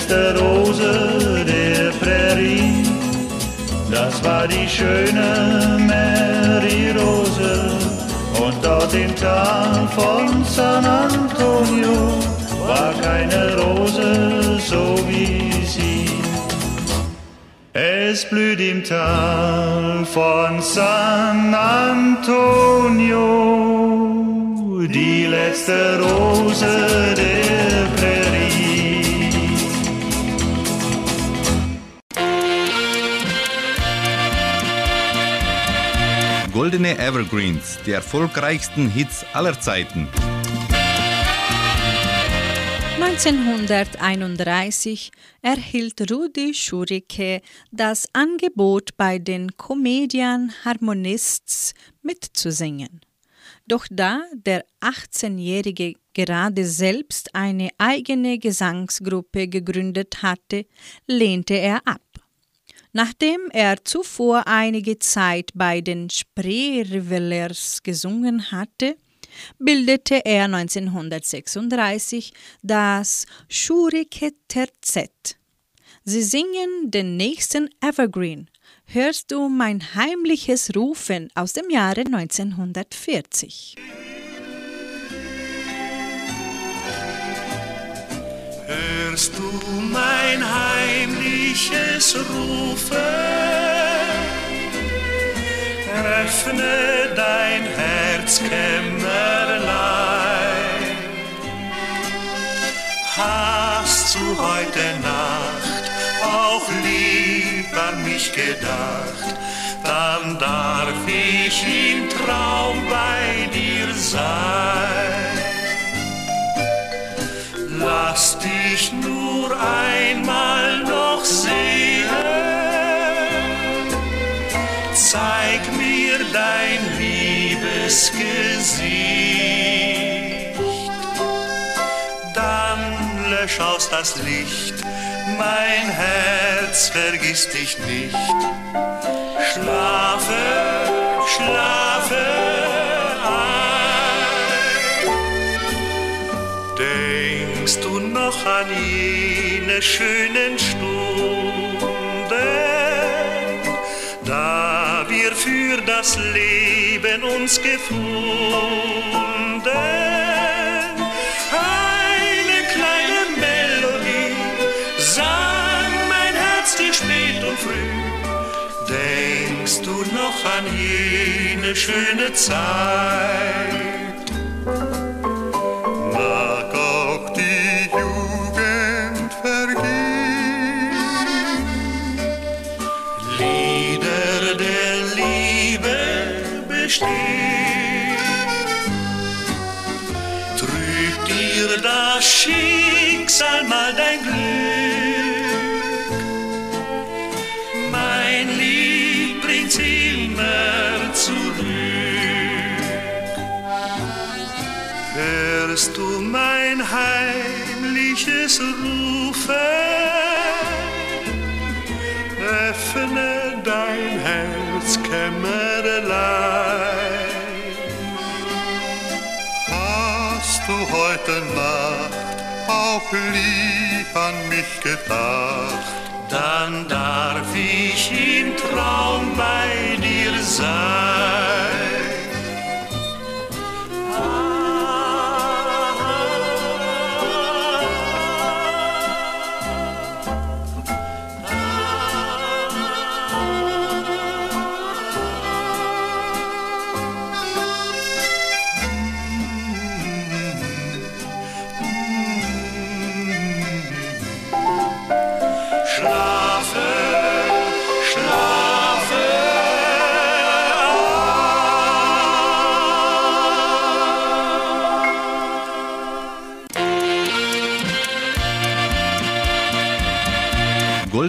Letzte 0.07 0.39
Rose 0.39 1.45
der 1.45 1.91
Prärie, 2.01 2.85
das 3.91 4.23
war 4.25 4.47
die 4.47 4.69
schöne 4.69 5.79
Mary 5.79 6.93
Rose. 6.93 7.73
Und 8.41 8.55
dort 8.63 8.95
im 8.95 9.15
Tal 9.17 9.89
von 9.95 10.45
San 10.45 10.85
Antonio 10.85 12.19
war 12.67 12.95
keine 13.03 13.57
Rose 13.57 14.61
so 14.61 14.97
wie 15.09 15.51
sie. 15.65 16.07
Es 17.73 18.29
blüht 18.29 18.61
im 18.61 18.85
Tal 18.85 20.05
von 20.05 20.63
San 20.63 21.55
Antonio 21.55 22.45
die 24.89 25.27
letzte 25.27 25.99
Rose 26.01 26.67
der 27.17 27.87
Prärie. 27.97 28.26
Goldene 36.77 36.99
Evergreens, 36.99 37.79
die 37.87 37.93
erfolgreichsten 37.93 38.91
Hits 38.91 39.25
aller 39.33 39.59
Zeiten. 39.59 40.09
1931 43.01 45.11
erhielt 45.41 46.11
Rudi 46.11 46.53
Schurike 46.53 47.41
das 47.71 48.07
Angebot, 48.13 48.95
bei 48.99 49.19
den 49.19 49.57
Comedian 49.57 50.53
Harmonists 50.67 51.73
mitzusingen. 52.03 53.01
Doch 53.67 53.87
da 53.91 54.21
der 54.35 54.67
18-Jährige 54.83 55.95
gerade 56.13 56.67
selbst 56.67 57.35
eine 57.35 57.71
eigene 57.79 58.39
Gesangsgruppe 58.39 59.49
gegründet 59.49 60.23
hatte, 60.23 60.67
lehnte 61.07 61.55
er 61.55 61.81
ab. 61.87 62.03
Nachdem 62.97 63.51
er 63.53 63.85
zuvor 63.85 64.47
einige 64.47 64.99
Zeit 64.99 65.51
bei 65.53 65.83
den 65.83 66.09
Spree-Revelers 66.09 67.83
gesungen 67.83 68.51
hatte, 68.51 68.97
bildete 69.59 70.25
er 70.25 70.45
1936 70.45 72.33
das 72.63 73.27
Schurike 73.51 74.33
Terzett. 74.49 75.37
Sie 76.05 76.23
singen 76.23 76.91
den 76.91 77.19
nächsten 77.19 77.69
Evergreen. 77.83 78.49
Hörst 78.87 79.31
du 79.31 79.51
mein 79.51 79.95
heimliches 79.95 80.75
Rufen 80.75 81.29
aus 81.35 81.53
dem 81.53 81.69
Jahre 81.69 82.01
1940? 82.01 83.77
hörst 88.67 89.33
du 89.39 89.43
mein 89.93 90.43
heimliches 90.43 91.16
Rufen. 91.57 92.97
Öffne 96.23 97.15
dein 97.17 97.65
Herzkämmerlein. 97.65 98.47
Hast 103.17 104.17
du 104.17 104.37
heute 104.39 105.01
Nacht 105.03 105.91
auch 106.23 106.69
lieb 106.85 107.73
an 107.89 108.05
mich 108.05 108.33
gedacht, 108.35 109.37
dann 109.83 110.39
darf 110.39 110.93
ich 111.07 111.65
im 111.65 112.11
Traum 112.11 112.83
bei 112.91 113.49
dir 113.55 113.95
sein. 113.95 115.17
Lass 117.79 118.39
dich 118.39 118.93
nur 118.93 119.51
einmal 119.59 120.83
noch 120.83 121.16
sehen. 121.47 122.09
Zeig 124.95 125.63
mir 125.77 126.19
dein 126.33 126.81
liebes 126.99 128.13
Gesicht. 128.13 128.87
Dann 132.35 132.81
lösch 133.31 133.61
aus 133.61 133.89
das 133.91 134.17
Licht, 134.17 134.75
mein 135.39 135.89
Herz 135.91 136.89
vergisst 136.89 137.55
dich 137.55 137.79
nicht. 137.79 138.15
Schlafe, 139.53 140.43
schlafe 141.35 142.96
noch 148.17 148.47
an 148.47 148.67
jene 148.71 149.83
schönen 149.83 150.59
Stunden, 150.59 151.49
da 154.25 155.05
wir 155.09 155.33
für 155.33 155.77
das 155.93 156.17
Leben 156.39 157.23
uns 157.37 157.61
gefunden. 157.61 158.07
Eine 161.75 162.59
kleine 162.75 163.21
Melodie 163.45 164.35
sang 164.99 165.93
mein 166.15 166.35
Herz 166.45 166.69
dir 166.81 166.95
spät 167.01 167.41
und 167.49 167.59
früh. 167.65 167.89
Denkst 168.89 169.79
du 169.87 169.97
noch 170.21 170.39
an 170.57 170.65
jene 170.75 171.77
schöne 171.85 172.33
Zeit? 172.33 173.87
Das 191.83 192.25
Schicksal 192.25 193.65
mal 193.65 193.93
dein 193.95 194.23
Glück. 194.23 194.37
Mein 197.91 198.59
Lied 198.59 199.43
bringt's 199.43 199.77
immer 199.77 201.13
zurück. 201.13 201.57
Hörst 205.15 205.97
du 205.97 206.21
mein 206.21 206.83
heimliches 206.91 208.61
Rufen? 208.61 209.86
Herzkämmerlein. 215.07 216.97
du 220.67 220.73
heute 220.93 221.43
Nacht 221.55 222.39
auch 222.69 223.13
lieb 223.13 224.17
an 224.17 224.35
mich 224.49 224.81
gedacht? 224.81 225.95
Dann 226.29 226.89
darf 226.89 227.55
ich 227.55 228.11
im 228.11 228.57
Traum 228.57 229.37
bei 229.37 229.97
dir 230.03 230.43
sein. 230.43 231.66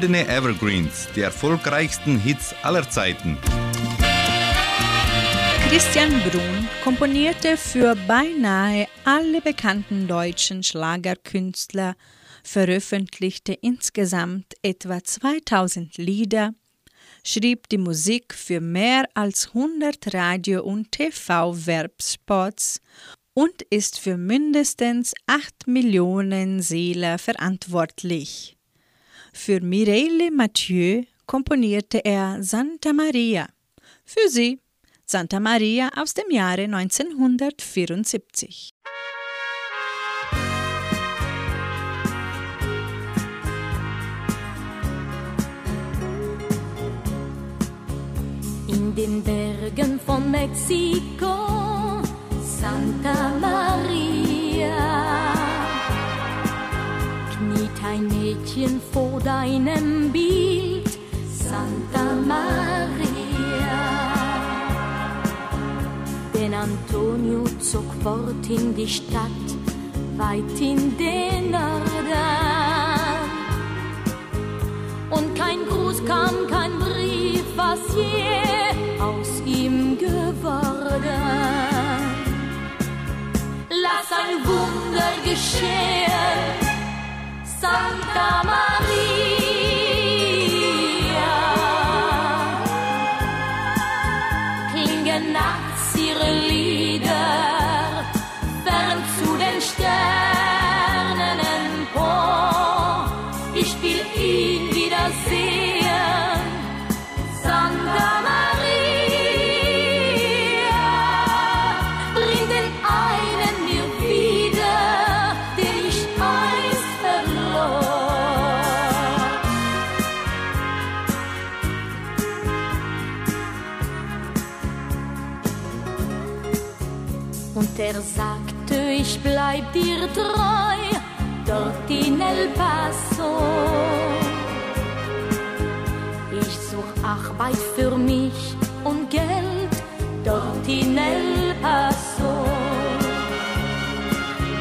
Goldene 0.08 0.30
Evergreens, 0.30 1.10
die 1.18 1.20
erfolgreichsten 1.20 2.18
Hits 2.18 2.56
aller 2.64 2.90
Zeiten. 2.90 3.38
Christian 5.68 6.12
Brun 6.22 6.70
komponierte 6.82 7.58
für 7.58 7.94
beinahe 8.08 8.88
alle 9.04 9.42
bekannten 9.42 10.08
deutschen 10.08 10.64
Schlagerkünstler, 10.64 11.98
veröffentlichte 12.42 13.52
insgesamt 13.52 14.54
etwa 14.62 15.04
2000 15.04 15.98
Lieder, 15.98 16.54
schrieb 17.26 17.68
die 17.68 17.78
Musik 17.78 18.34
für 18.34 18.62
mehr 18.62 19.10
als 19.14 19.50
100 19.54 20.14
Radio- 20.14 20.64
und 20.64 20.94
TV-Werbspots 20.94 22.80
und 23.34 23.62
ist 23.64 24.00
für 24.00 24.16
mindestens 24.16 25.14
8 25.26 25.68
Millionen 25.68 26.62
Seelen 26.62 27.20
verantwortlich. 27.20 28.57
Für 29.34 29.62
Mireille 29.62 30.32
Mathieu 30.32 31.04
komponierte 31.26 32.04
er 32.04 32.42
Santa 32.42 32.94
Maria. 32.94 33.48
Für 34.06 34.30
sie 34.30 34.60
Santa 35.06 35.40
Maria 35.40 35.90
aus 35.96 36.14
dem 36.14 36.30
Jahre 36.30 36.64
1974. 36.64 38.72
In 48.68 48.96
den 48.96 49.24
Bergen 49.24 50.00
von 50.06 50.30
Mexiko, 50.30 52.04
Santa 52.44 53.38
Maria, 53.40 54.27
kniet 57.88 57.98
ein 57.98 58.08
Mädchen 58.08 58.82
vor 58.92 59.20
deinem 59.22 60.12
Bild, 60.12 60.90
Santa 61.30 62.14
Maria. 62.26 63.78
Denn 66.34 66.54
Antonio 66.54 67.44
zog 67.60 67.86
fort 68.04 68.50
in 68.50 68.76
die 68.76 68.88
Stadt, 68.88 69.48
weit 70.18 70.60
in 70.60 70.98
den 70.98 71.52
Norden. 71.52 71.78
Und 75.10 75.36
kein 75.36 75.60
Gruß 75.70 76.04
kam, 76.06 76.48
kein 76.50 76.72
Brief, 76.80 77.46
was 77.56 77.80
je 77.96 79.02
aus 79.02 79.42
ihm 79.46 79.98
geworden. 79.98 80.98
Lass 83.70 84.12
ein 84.12 84.46
Wunder 84.46 85.12
geschehen, 85.24 86.67
Santa 87.60 88.44
Maria. 88.44 88.97
Ich 129.18 129.24
bleib 129.24 129.72
dir 129.74 130.08
treu, 130.14 131.00
dort 131.46 131.90
in 131.90 132.20
El 132.20 132.50
Paso. 132.56 133.38
Ich 136.40 136.54
such 136.70 137.04
Arbeit 137.04 137.58
für 137.76 137.98
mich 137.98 138.56
und 138.84 139.10
Geld 139.10 139.74
dort 140.24 140.68
in 140.68 140.98
El 140.98 141.54
Paso. 141.62 142.46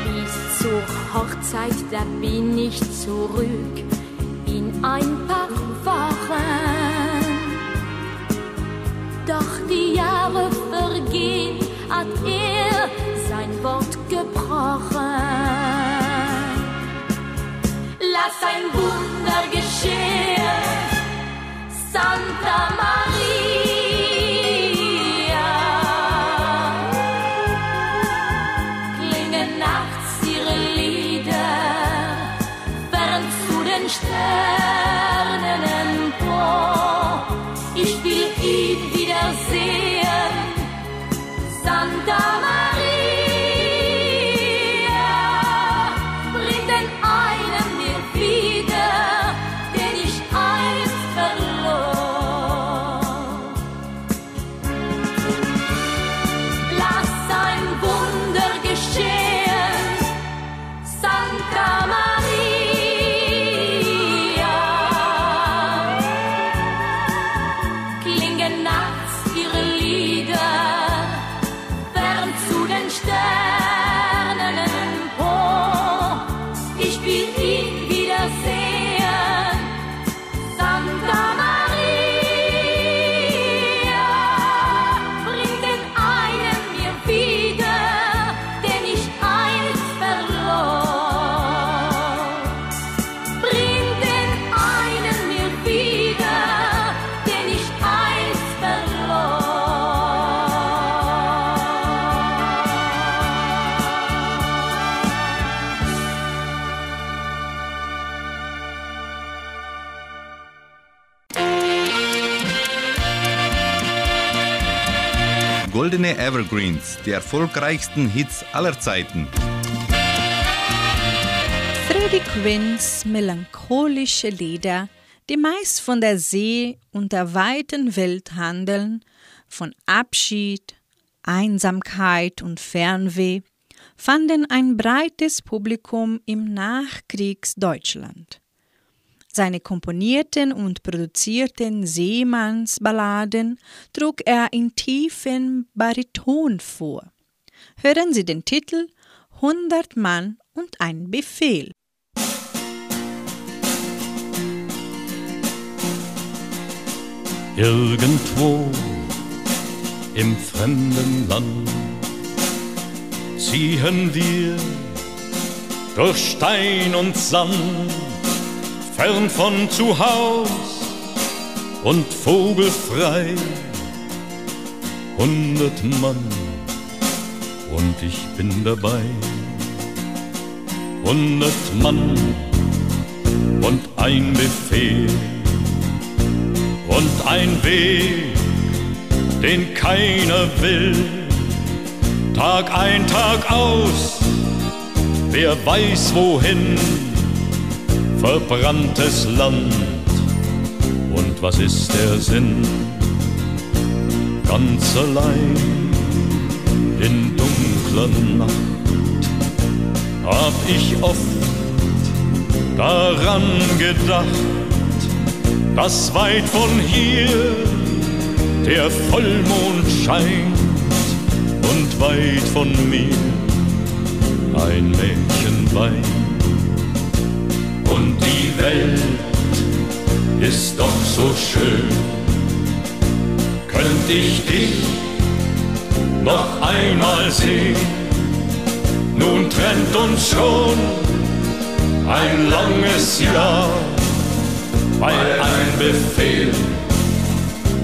Bis 0.04 0.58
zur 0.58 0.82
Hochzeit, 1.14 1.76
da 1.90 2.02
bin 2.20 2.56
ich 2.58 2.78
zurück 3.02 3.76
in 4.46 4.72
ein 4.84 5.26
paar 5.26 5.50
Wochen. 5.84 6.46
Doch 9.26 9.68
die 9.68 9.94
Jahre 9.94 10.50
vergehen, 10.70 11.58
hat 11.88 12.06
er 12.24 12.55
Wort 13.62 13.96
gebrochen. 14.08 15.16
Lass 18.00 18.38
ein 18.42 18.64
Wunder 18.72 19.42
geschehen, 19.50 20.40
Santa 21.92 22.74
Maria. 22.76 22.95
Goldene 116.06 116.24
Evergreens, 116.24 116.98
die 117.04 117.10
erfolgreichsten 117.10 118.08
Hits 118.08 118.44
aller 118.52 118.78
Zeiten. 118.78 119.26
Freddie 121.88 122.20
Quinns 122.20 123.04
melancholische 123.04 124.28
Lieder, 124.28 124.88
die 125.28 125.36
meist 125.36 125.80
von 125.80 126.00
der 126.00 126.20
See 126.20 126.78
und 126.92 127.12
der 127.12 127.34
weiten 127.34 127.96
Welt 127.96 128.34
handeln, 128.34 129.04
von 129.48 129.74
Abschied, 129.86 130.76
Einsamkeit 131.24 132.40
und 132.40 132.60
Fernweh, 132.60 133.40
fanden 133.96 134.48
ein 134.48 134.76
breites 134.76 135.42
Publikum 135.42 136.20
im 136.24 136.54
Nachkriegsdeutschland. 136.54 138.40
Seine 139.36 139.60
komponierten 139.60 140.50
und 140.50 140.82
produzierten 140.82 141.86
Seemannsballaden 141.86 143.58
trug 143.92 144.22
er 144.24 144.50
in 144.50 144.74
tiefen 144.74 145.68
Bariton 145.74 146.58
vor. 146.58 147.12
Hören 147.82 148.14
Sie 148.14 148.24
den 148.24 148.46
Titel 148.46 148.88
Hundert 149.42 149.94
Mann 149.94 150.38
und 150.54 150.80
ein 150.80 151.10
Befehl. 151.10 151.70
Irgendwo 157.58 158.70
im 160.14 160.34
fremden 160.38 161.28
Land 161.28 161.68
ziehen 163.36 164.14
wir 164.14 164.56
durch 165.94 166.32
Stein 166.32 166.94
und 166.94 167.14
Sand, 167.14 167.92
fern 168.96 169.28
von 169.28 169.68
zu 169.70 169.98
Haus 169.98 170.48
und 171.84 172.06
vogelfrei. 172.12 173.34
Hundert 175.18 175.84
Mann 176.00 176.24
und 177.70 177.94
ich 178.02 178.18
bin 178.36 178.64
dabei. 178.64 179.02
Hundert 181.04 181.52
Mann 181.82 182.16
und 183.60 183.80
ein 183.96 184.32
Befehl 184.32 185.08
und 186.88 187.26
ein 187.26 187.62
Weg, 187.62 188.34
den 189.42 189.74
keiner 189.74 190.48
will. 190.60 190.96
Tag 192.34 192.72
ein, 192.76 193.06
Tag 193.06 193.50
aus, 193.50 194.18
wer 195.30 195.56
weiß 195.64 196.14
wohin, 196.14 196.76
verbranntes 198.20 199.26
Land. 199.36 199.74
Und 201.14 201.42
was 201.42 201.58
ist 201.58 201.92
der 201.94 202.18
Sinn? 202.18 202.62
Ganz 204.48 204.96
allein 204.96 205.56
in 207.00 207.36
dunkler 207.36 208.08
Nacht 208.38 208.76
hab 210.26 210.54
ich 210.68 211.00
oft 211.02 211.20
daran 212.76 213.42
gedacht, 213.78 214.26
dass 215.76 216.12
weit 216.14 216.44
von 216.44 216.80
hier 216.80 217.28
der 218.64 218.90
Vollmond 218.90 219.86
scheint 220.04 220.58
und 221.62 222.00
weit 222.00 222.42
von 222.52 222.68
mir 222.90 223.14
ein 224.66 224.90
Mädchen 224.90 225.74
weint. 225.74 226.15
Und 227.90 228.18
die 228.20 228.52
Welt 228.58 229.00
ist 230.40 230.78
doch 230.78 230.98
so 231.04 231.34
schön, 231.34 231.88
könnt 233.68 234.08
ich 234.08 234.44
dich 234.46 234.84
noch 236.22 236.60
einmal 236.60 237.30
sehen. 237.30 237.76
Nun 239.16 239.48
trennt 239.48 239.96
uns 239.96 240.30
schon 240.30 240.78
ein 242.08 242.50
langes 242.50 243.20
Jahr 243.20 243.70
weil 244.98 245.40
ein 245.40 245.78
Befehl 245.78 246.50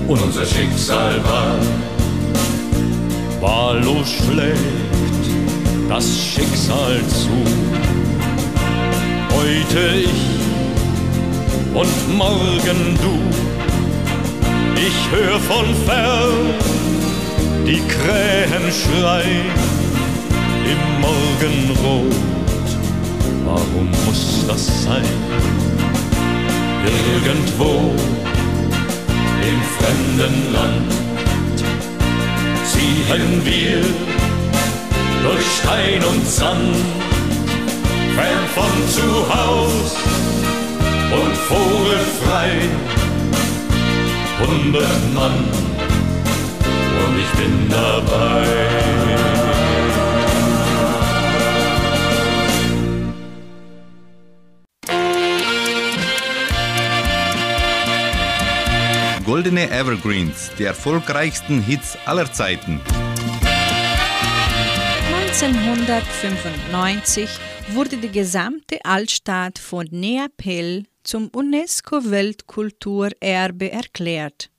unser 0.08 0.46
Schicksal 0.46 1.22
war. 1.24 1.56
Wahllos 3.40 4.08
schlägt 4.08 4.58
das 5.88 6.04
Schicksal 6.18 7.00
zu. 7.08 7.81
Heute 9.42 9.80
ich 10.04 11.74
und 11.74 12.16
morgen 12.16 12.96
du. 13.02 13.14
Ich 14.76 15.10
hör 15.10 15.40
von 15.40 15.66
fern 15.84 16.54
die 17.66 17.82
Krähen 17.88 18.70
schreien 18.70 19.50
im 20.72 21.00
Morgenrot. 21.00 22.14
Warum 23.44 23.90
muss 24.06 24.44
das 24.46 24.84
sein? 24.84 25.02
irgendwo 27.14 27.94
im 29.50 29.60
fremden 29.76 30.52
Land 30.52 30.92
ziehen 32.70 33.44
wir 33.44 33.80
durch 35.24 35.44
Stein 35.58 36.04
und 36.04 36.26
Sand, 36.28 37.01
fern 38.16 38.46
von 38.54 38.88
zu 38.88 39.08
Haus 39.34 39.96
und 41.12 41.36
vogelfrei. 41.36 42.50
Hundert 44.40 45.14
Mann 45.14 45.44
und 47.04 47.18
ich 47.18 47.30
bin 47.38 47.68
dabei. 47.68 48.46
Goldene 59.24 59.70
Evergreens, 59.70 60.50
die 60.58 60.64
erfolgreichsten 60.64 61.62
Hits 61.62 61.96
aller 62.04 62.30
Zeiten. 62.32 62.80
1995 65.52 67.40
wurde 67.70 67.96
die 67.96 68.10
gesamte 68.10 68.84
Altstadt 68.84 69.58
von 69.58 69.88
Neapel 69.90 70.84
zum 71.02 71.28
UNESCO-Weltkulturerbe 71.28 73.72
erklärt. 73.72 74.50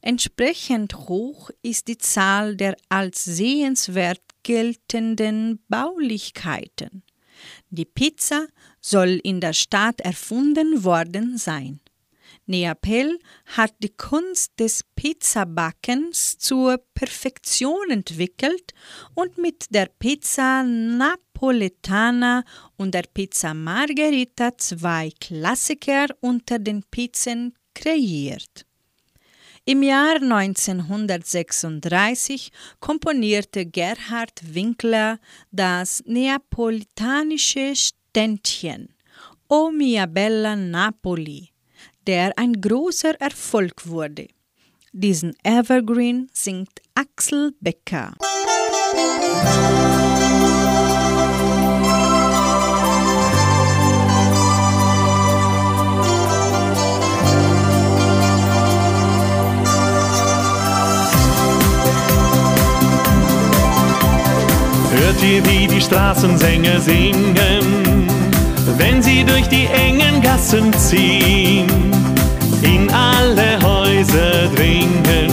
Entsprechend 0.00 0.94
hoch 0.94 1.50
ist 1.62 1.88
die 1.88 1.98
Zahl 1.98 2.56
der 2.56 2.76
als 2.88 3.24
sehenswert 3.24 4.22
geltenden 4.42 5.62
Baulichkeiten. 5.68 7.02
Die 7.70 7.84
Pizza 7.84 8.46
soll 8.80 9.20
in 9.22 9.40
der 9.40 9.52
Stadt 9.52 10.00
erfunden 10.00 10.82
worden 10.84 11.36
sein. 11.38 11.80
Neapel 12.46 13.18
hat 13.46 13.72
die 13.78 13.90
Kunst 13.90 14.58
des 14.58 14.82
Pizzabackens 14.96 16.38
zur 16.38 16.78
Perfektion 16.94 17.90
entwickelt 17.90 18.74
und 19.14 19.38
mit 19.38 19.66
der 19.70 19.86
Pizza 19.86 20.64
Napoletana 20.64 22.42
und 22.76 22.94
der 22.94 23.04
Pizza 23.14 23.54
Margherita 23.54 24.58
zwei 24.58 25.12
Klassiker 25.20 26.08
unter 26.20 26.58
den 26.58 26.82
Pizzen 26.82 27.54
kreiert. 27.74 28.66
Im 29.64 29.84
Jahr 29.84 30.16
1936 30.16 32.50
komponierte 32.80 33.64
Gerhard 33.64 34.52
Winkler 34.52 35.20
das 35.52 36.02
neapolitanische 36.06 37.72
Ständchen 37.76 38.88
O 39.48 39.70
mia 39.70 40.06
bella 40.06 40.56
Napoli 40.56 41.51
der 42.06 42.32
ein 42.36 42.60
großer 42.60 43.20
Erfolg 43.20 43.86
wurde. 43.86 44.28
Diesen 44.92 45.34
Evergreen 45.42 46.28
singt 46.32 46.80
Axel 46.94 47.52
Becker. 47.60 48.14
Hört 64.94 65.22
ihr, 65.22 65.44
wie 65.46 65.66
die 65.66 65.80
Straßensänger 65.80 66.80
singen? 66.80 67.81
Wenn 68.82 69.00
sie 69.00 69.24
durch 69.24 69.46
die 69.48 69.66
engen 69.66 70.20
Gassen 70.20 70.72
ziehen, 70.72 71.68
in 72.62 72.90
alle 72.90 73.50
Häuser 73.62 74.48
dringen, 74.56 75.30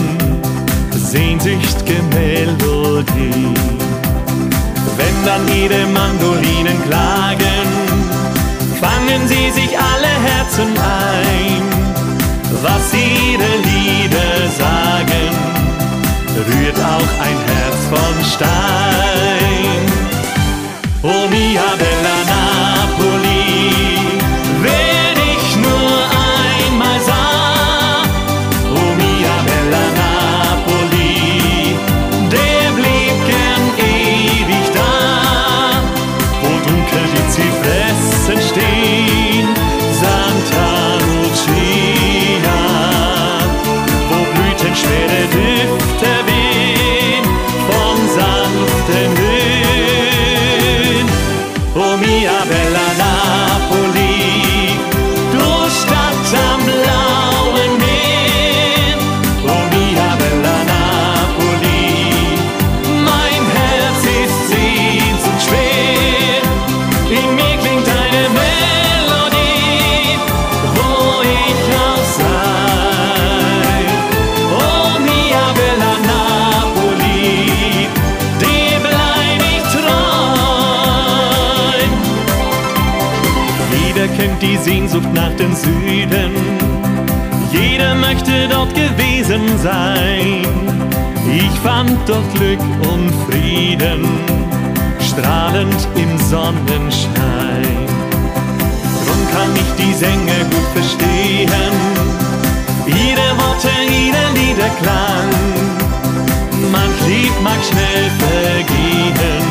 sehnsücht'ge 0.91 1.99
Melodie. 2.13 3.53
Wenn 4.97 5.17
dann 5.25 5.43
ihre 5.61 5.83
Mandolinen 5.99 6.77
klagen, 6.87 7.67
fangen 8.83 9.21
sie 9.27 9.49
sich 9.59 9.71
alle 9.91 10.13
Herzen 10.29 10.71
ein, 11.07 11.61
was 12.65 12.93
ihre 12.93 13.51
Lieder 13.69 14.33
sagen, 14.63 15.31
rührt 16.47 16.79
auch 16.95 17.11
ein 17.27 17.39
Herz 17.51 17.79
von 17.93 18.15
Stein. 18.33 19.81
Oh 21.01 21.27
mia 21.31 21.69
bella 21.79 21.98
Sehnsucht 84.99 85.13
nach 85.13 85.33
dem 85.35 85.55
Süden. 85.55 86.31
Jeder 87.51 87.95
möchte 87.95 88.47
dort 88.49 88.73
gewesen 88.73 89.57
sein. 89.61 90.43
Ich 91.31 91.59
fand 91.59 91.97
dort 92.07 92.33
Glück 92.33 92.59
und 92.91 93.11
Frieden, 93.27 94.07
strahlend 94.99 95.87
im 95.95 96.17
Sonnenschein. 96.17 97.87
Drum 99.05 99.21
kann 99.31 99.51
ich 99.55 99.85
die 99.85 99.93
Sänger 99.93 100.43
gut 100.49 100.69
verstehen, 100.73 101.49
ihre 102.87 103.29
Worte, 103.37 103.69
ihre 103.87 104.25
Lieder 104.33 104.69
klang. 104.81 105.29
Man 106.71 106.89
Lieb 107.07 107.33
mag 107.43 107.59
schnell 107.69 108.09
vergehen, 108.19 109.43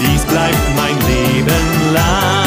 dies 0.00 0.22
bleibt 0.22 0.76
mein 0.76 0.96
Leben 1.08 1.92
lang. 1.94 2.43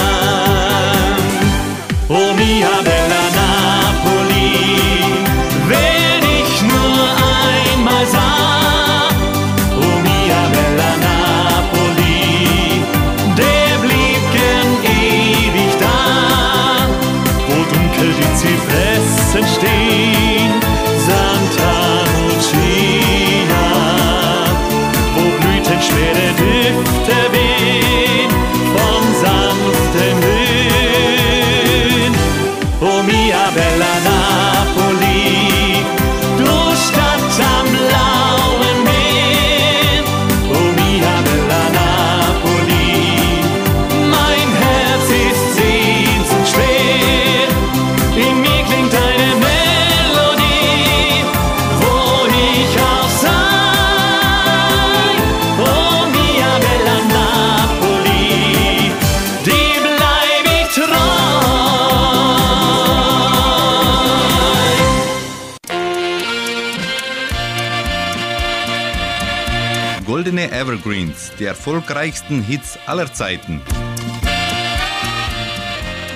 Die 71.39 71.45
erfolgreichsten 71.45 72.41
Hits 72.41 72.79
aller 72.87 73.13
Zeiten. 73.13 73.61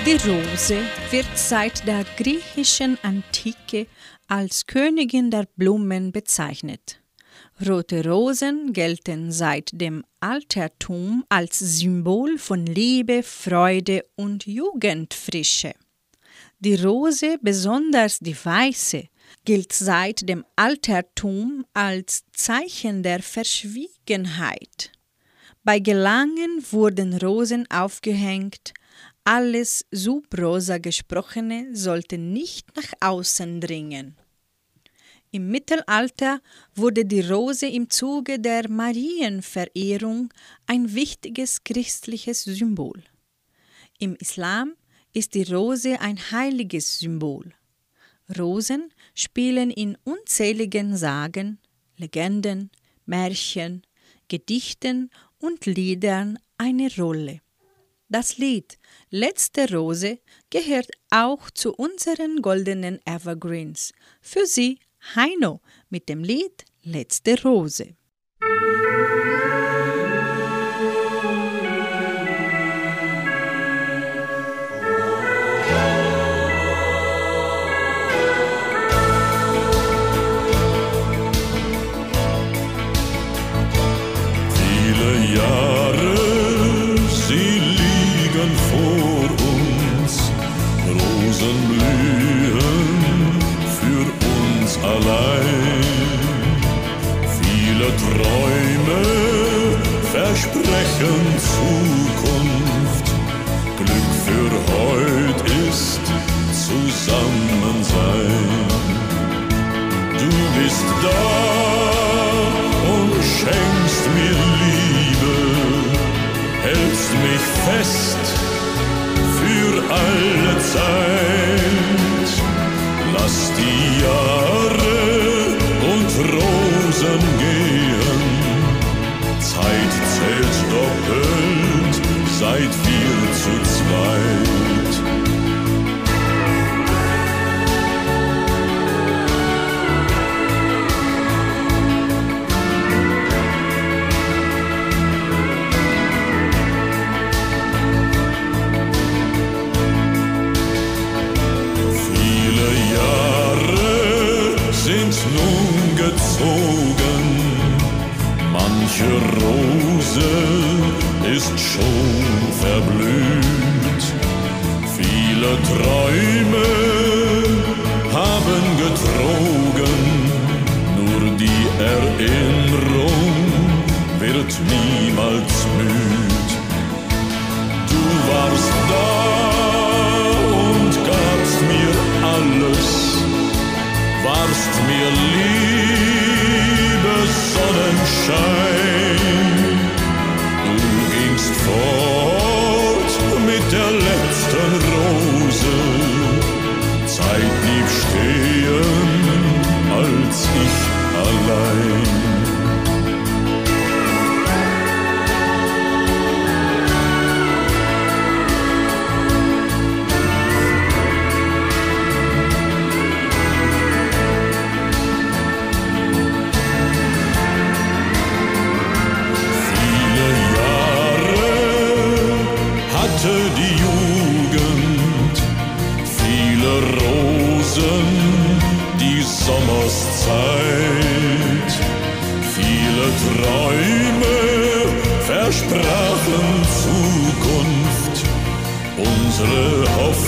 Die 0.04 0.16
Rose 0.28 0.78
wird 1.12 1.28
seit 1.36 1.86
der 1.86 2.04
griechischen 2.16 2.98
Antike 3.04 3.86
als 4.26 4.66
Königin 4.66 5.30
der 5.30 5.46
Blumen 5.56 6.10
bezeichnet. 6.10 7.00
Rote 7.64 8.04
Rosen 8.04 8.72
gelten 8.72 9.30
seit 9.30 9.70
dem 9.72 10.04
Altertum 10.18 11.24
als 11.28 11.60
Symbol 11.60 12.36
von 12.38 12.66
Liebe, 12.66 13.22
Freude 13.22 14.04
und 14.16 14.46
Jugendfrische. 14.46 15.74
Die 16.58 16.74
Rose, 16.74 17.36
besonders 17.40 18.18
die 18.18 18.36
weiße, 18.36 19.04
gilt 19.44 19.72
seit 19.72 20.28
dem 20.28 20.44
Altertum 20.56 21.64
als 21.74 22.24
Zeichen 22.32 23.04
der 23.04 23.22
Verschwiegenheit. 23.22 24.90
Bei 25.64 25.78
Gelangen 25.78 26.64
wurden 26.72 27.16
Rosen 27.18 27.70
aufgehängt, 27.70 28.74
alles 29.22 29.86
subrosa 29.92 30.78
Gesprochene 30.78 31.76
sollte 31.76 32.18
nicht 32.18 32.74
nach 32.74 32.92
außen 33.00 33.60
dringen. 33.60 34.16
Im 35.30 35.50
Mittelalter 35.50 36.40
wurde 36.74 37.04
die 37.04 37.20
Rose 37.20 37.66
im 37.68 37.88
Zuge 37.88 38.40
der 38.40 38.68
Marienverehrung 38.68 40.30
ein 40.66 40.94
wichtiges 40.94 41.62
christliches 41.62 42.42
Symbol. 42.42 43.00
Im 44.00 44.16
Islam 44.16 44.74
ist 45.14 45.34
die 45.34 45.44
Rose 45.44 46.00
ein 46.00 46.18
heiliges 46.32 46.98
Symbol. 46.98 47.54
Rosen 48.36 48.92
spielen 49.14 49.70
in 49.70 49.96
unzähligen 50.02 50.96
Sagen, 50.96 51.60
Legenden, 51.96 52.70
Märchen, 53.06 53.82
Gedichten 54.28 55.10
und 55.42 55.66
Liedern 55.66 56.38
eine 56.56 56.88
Rolle. 56.96 57.40
Das 58.08 58.38
Lied 58.38 58.78
Letzte 59.10 59.72
Rose 59.74 60.18
gehört 60.50 60.90
auch 61.10 61.50
zu 61.50 61.74
unseren 61.74 62.40
goldenen 62.40 63.00
Evergreens. 63.04 63.92
Für 64.20 64.46
Sie 64.46 64.78
Heino 65.14 65.60
mit 65.90 66.08
dem 66.08 66.22
Lied 66.22 66.64
Letzte 66.82 67.42
Rose. 67.42 67.96
Alle 120.74 121.11
manche 158.92 159.12
Rose 159.40 160.20
ist 161.34 161.58
schon 161.58 162.34
verblüht. 162.60 164.04
Viele 164.96 165.50
Träume 165.70 166.66
haben 168.12 168.64
getrogen, 168.84 170.00
nur 170.98 171.22
die 171.38 171.62
Erinnerung 171.78 173.32
wird 174.18 174.52
niemals 174.68 175.54
müd. 175.78 176.48
Du 177.88 178.02
warst 178.32 178.72
da 178.88 179.31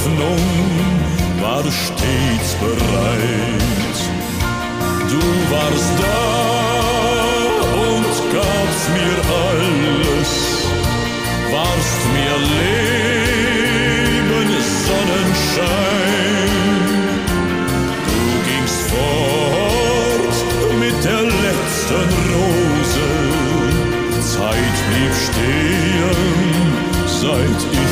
Hoffnung 0.04 0.44
war 1.40 1.62
stets 1.62 2.54
bereit. 2.60 3.98
Du 5.08 5.22
warst 5.50 5.94
da 5.98 6.24
und 7.88 8.14
gabst 8.32 8.86
mir 8.96 9.18
alles, 9.46 10.30
warst 11.50 12.02
mir 12.12 12.36
Leben, 12.60 14.48
Sonnenschein. 14.86 16.52
Du 18.06 18.20
gingst 18.46 18.82
fort 18.92 20.36
mit 20.80 20.98
der 21.02 21.24
letzten 21.44 22.10
Rose, 22.34 23.08
Zeit 24.20 24.76
blieb 24.88 25.14
stehen, 25.24 26.66
seit 27.06 27.60
ich 27.72 27.83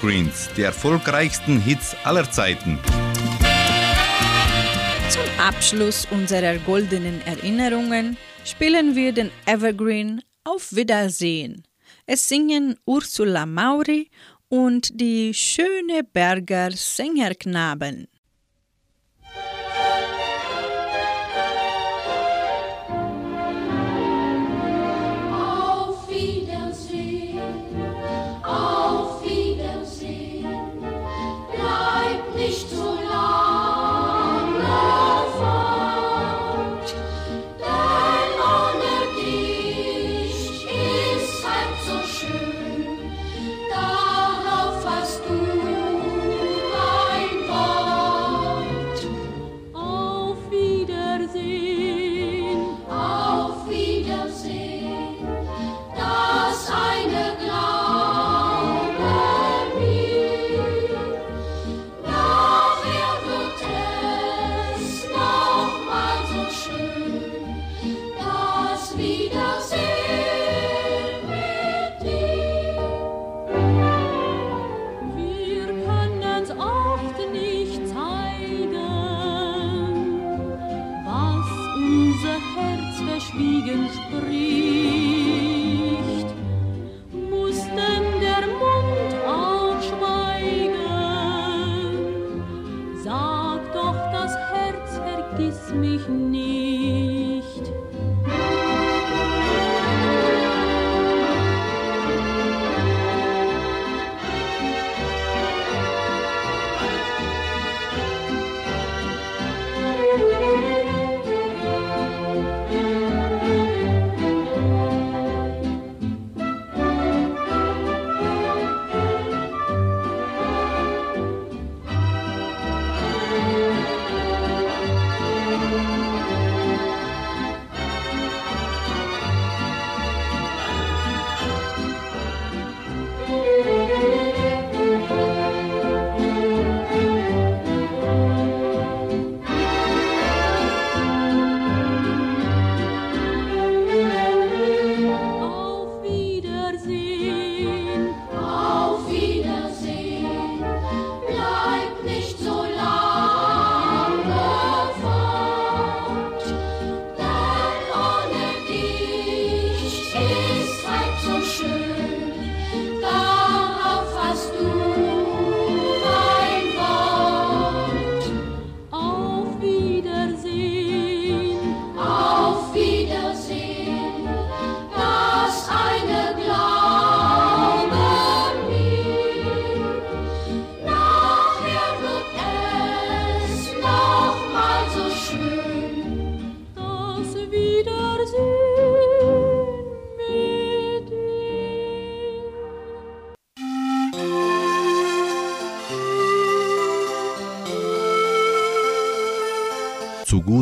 Evergreens, 0.00 0.48
die 0.56 0.62
erfolgreichsten 0.62 1.60
Hits 1.60 1.94
aller 2.04 2.30
Zeiten. 2.30 2.78
Zum 5.10 5.22
Abschluss 5.38 6.06
unserer 6.10 6.56
goldenen 6.58 7.20
Erinnerungen 7.26 8.16
spielen 8.44 8.96
wir 8.96 9.12
den 9.12 9.30
Evergreen 9.44 10.22
Auf 10.42 10.74
Wiedersehen. 10.74 11.64
Es 12.06 12.26
singen 12.26 12.76
Ursula 12.86 13.44
Mauri 13.44 14.08
und 14.48 14.88
die 14.98 15.34
Schöneberger 15.34 16.70
Sängerknaben. 16.70 18.08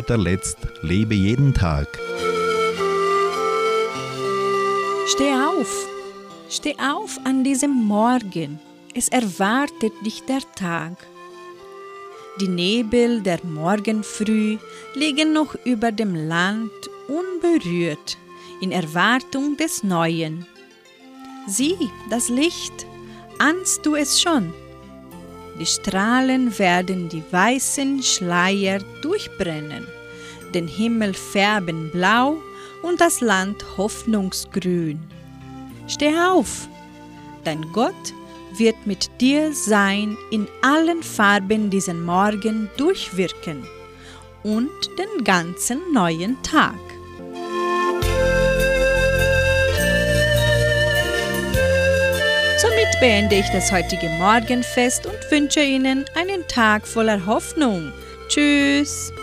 Guter 0.09 0.23
Letzt 0.23 0.57
lebe 0.81 1.13
jeden 1.13 1.53
Tag. 1.53 1.87
Steh 5.05 5.33
auf, 5.33 5.87
steh 6.49 6.75
auf 6.79 7.19
an 7.25 7.43
diesem 7.43 7.69
Morgen. 7.85 8.59
Es 8.95 9.09
erwartet 9.09 9.93
dich 10.03 10.23
der 10.23 10.41
Tag. 10.55 10.93
Die 12.41 12.47
Nebel 12.47 13.21
der 13.21 13.39
Morgenfrüh 13.43 14.57
liegen 14.95 15.31
noch 15.31 15.53
über 15.63 15.91
dem 15.91 16.15
Land 16.15 16.71
unberührt 17.07 18.17
in 18.61 18.71
Erwartung 18.71 19.57
des 19.57 19.83
Neuen. 19.83 20.47
Sieh, 21.45 21.77
das 22.09 22.29
Licht, 22.29 22.87
ahnst 23.37 23.85
du 23.85 23.93
es 23.93 24.19
schon? 24.19 24.53
Die 25.59 25.67
Strahlen 25.67 26.57
werden 26.57 27.09
die 27.09 27.23
weißen 27.31 28.01
Schleier 28.01 28.79
durchbrennen, 29.03 29.85
den 30.53 30.67
Himmel 30.67 31.13
färben 31.13 31.89
blau 31.91 32.37
und 32.81 33.01
das 33.01 33.21
Land 33.21 33.63
hoffnungsgrün. 33.77 34.99
Steh 35.87 36.13
auf, 36.17 36.67
dein 37.43 37.61
Gott 37.73 38.13
wird 38.57 38.75
mit 38.85 39.09
dir 39.21 39.53
sein 39.53 40.17
in 40.31 40.47
allen 40.61 41.03
Farben 41.03 41.69
diesen 41.69 42.03
Morgen 42.03 42.69
durchwirken 42.77 43.63
und 44.43 44.69
den 44.97 45.23
ganzen 45.23 45.79
neuen 45.93 46.41
Tag. 46.43 46.75
Somit 52.57 52.99
beende 52.99 53.35
ich 53.35 53.49
das 53.49 53.71
heutige 53.71 54.09
Morgenfest 54.09 55.05
und 55.05 55.31
wünsche 55.31 55.61
Ihnen 55.61 56.05
einen 56.15 56.45
Tag 56.47 56.85
voller 56.87 57.25
Hoffnung. 57.25 57.93
Tschüss! 58.27 59.13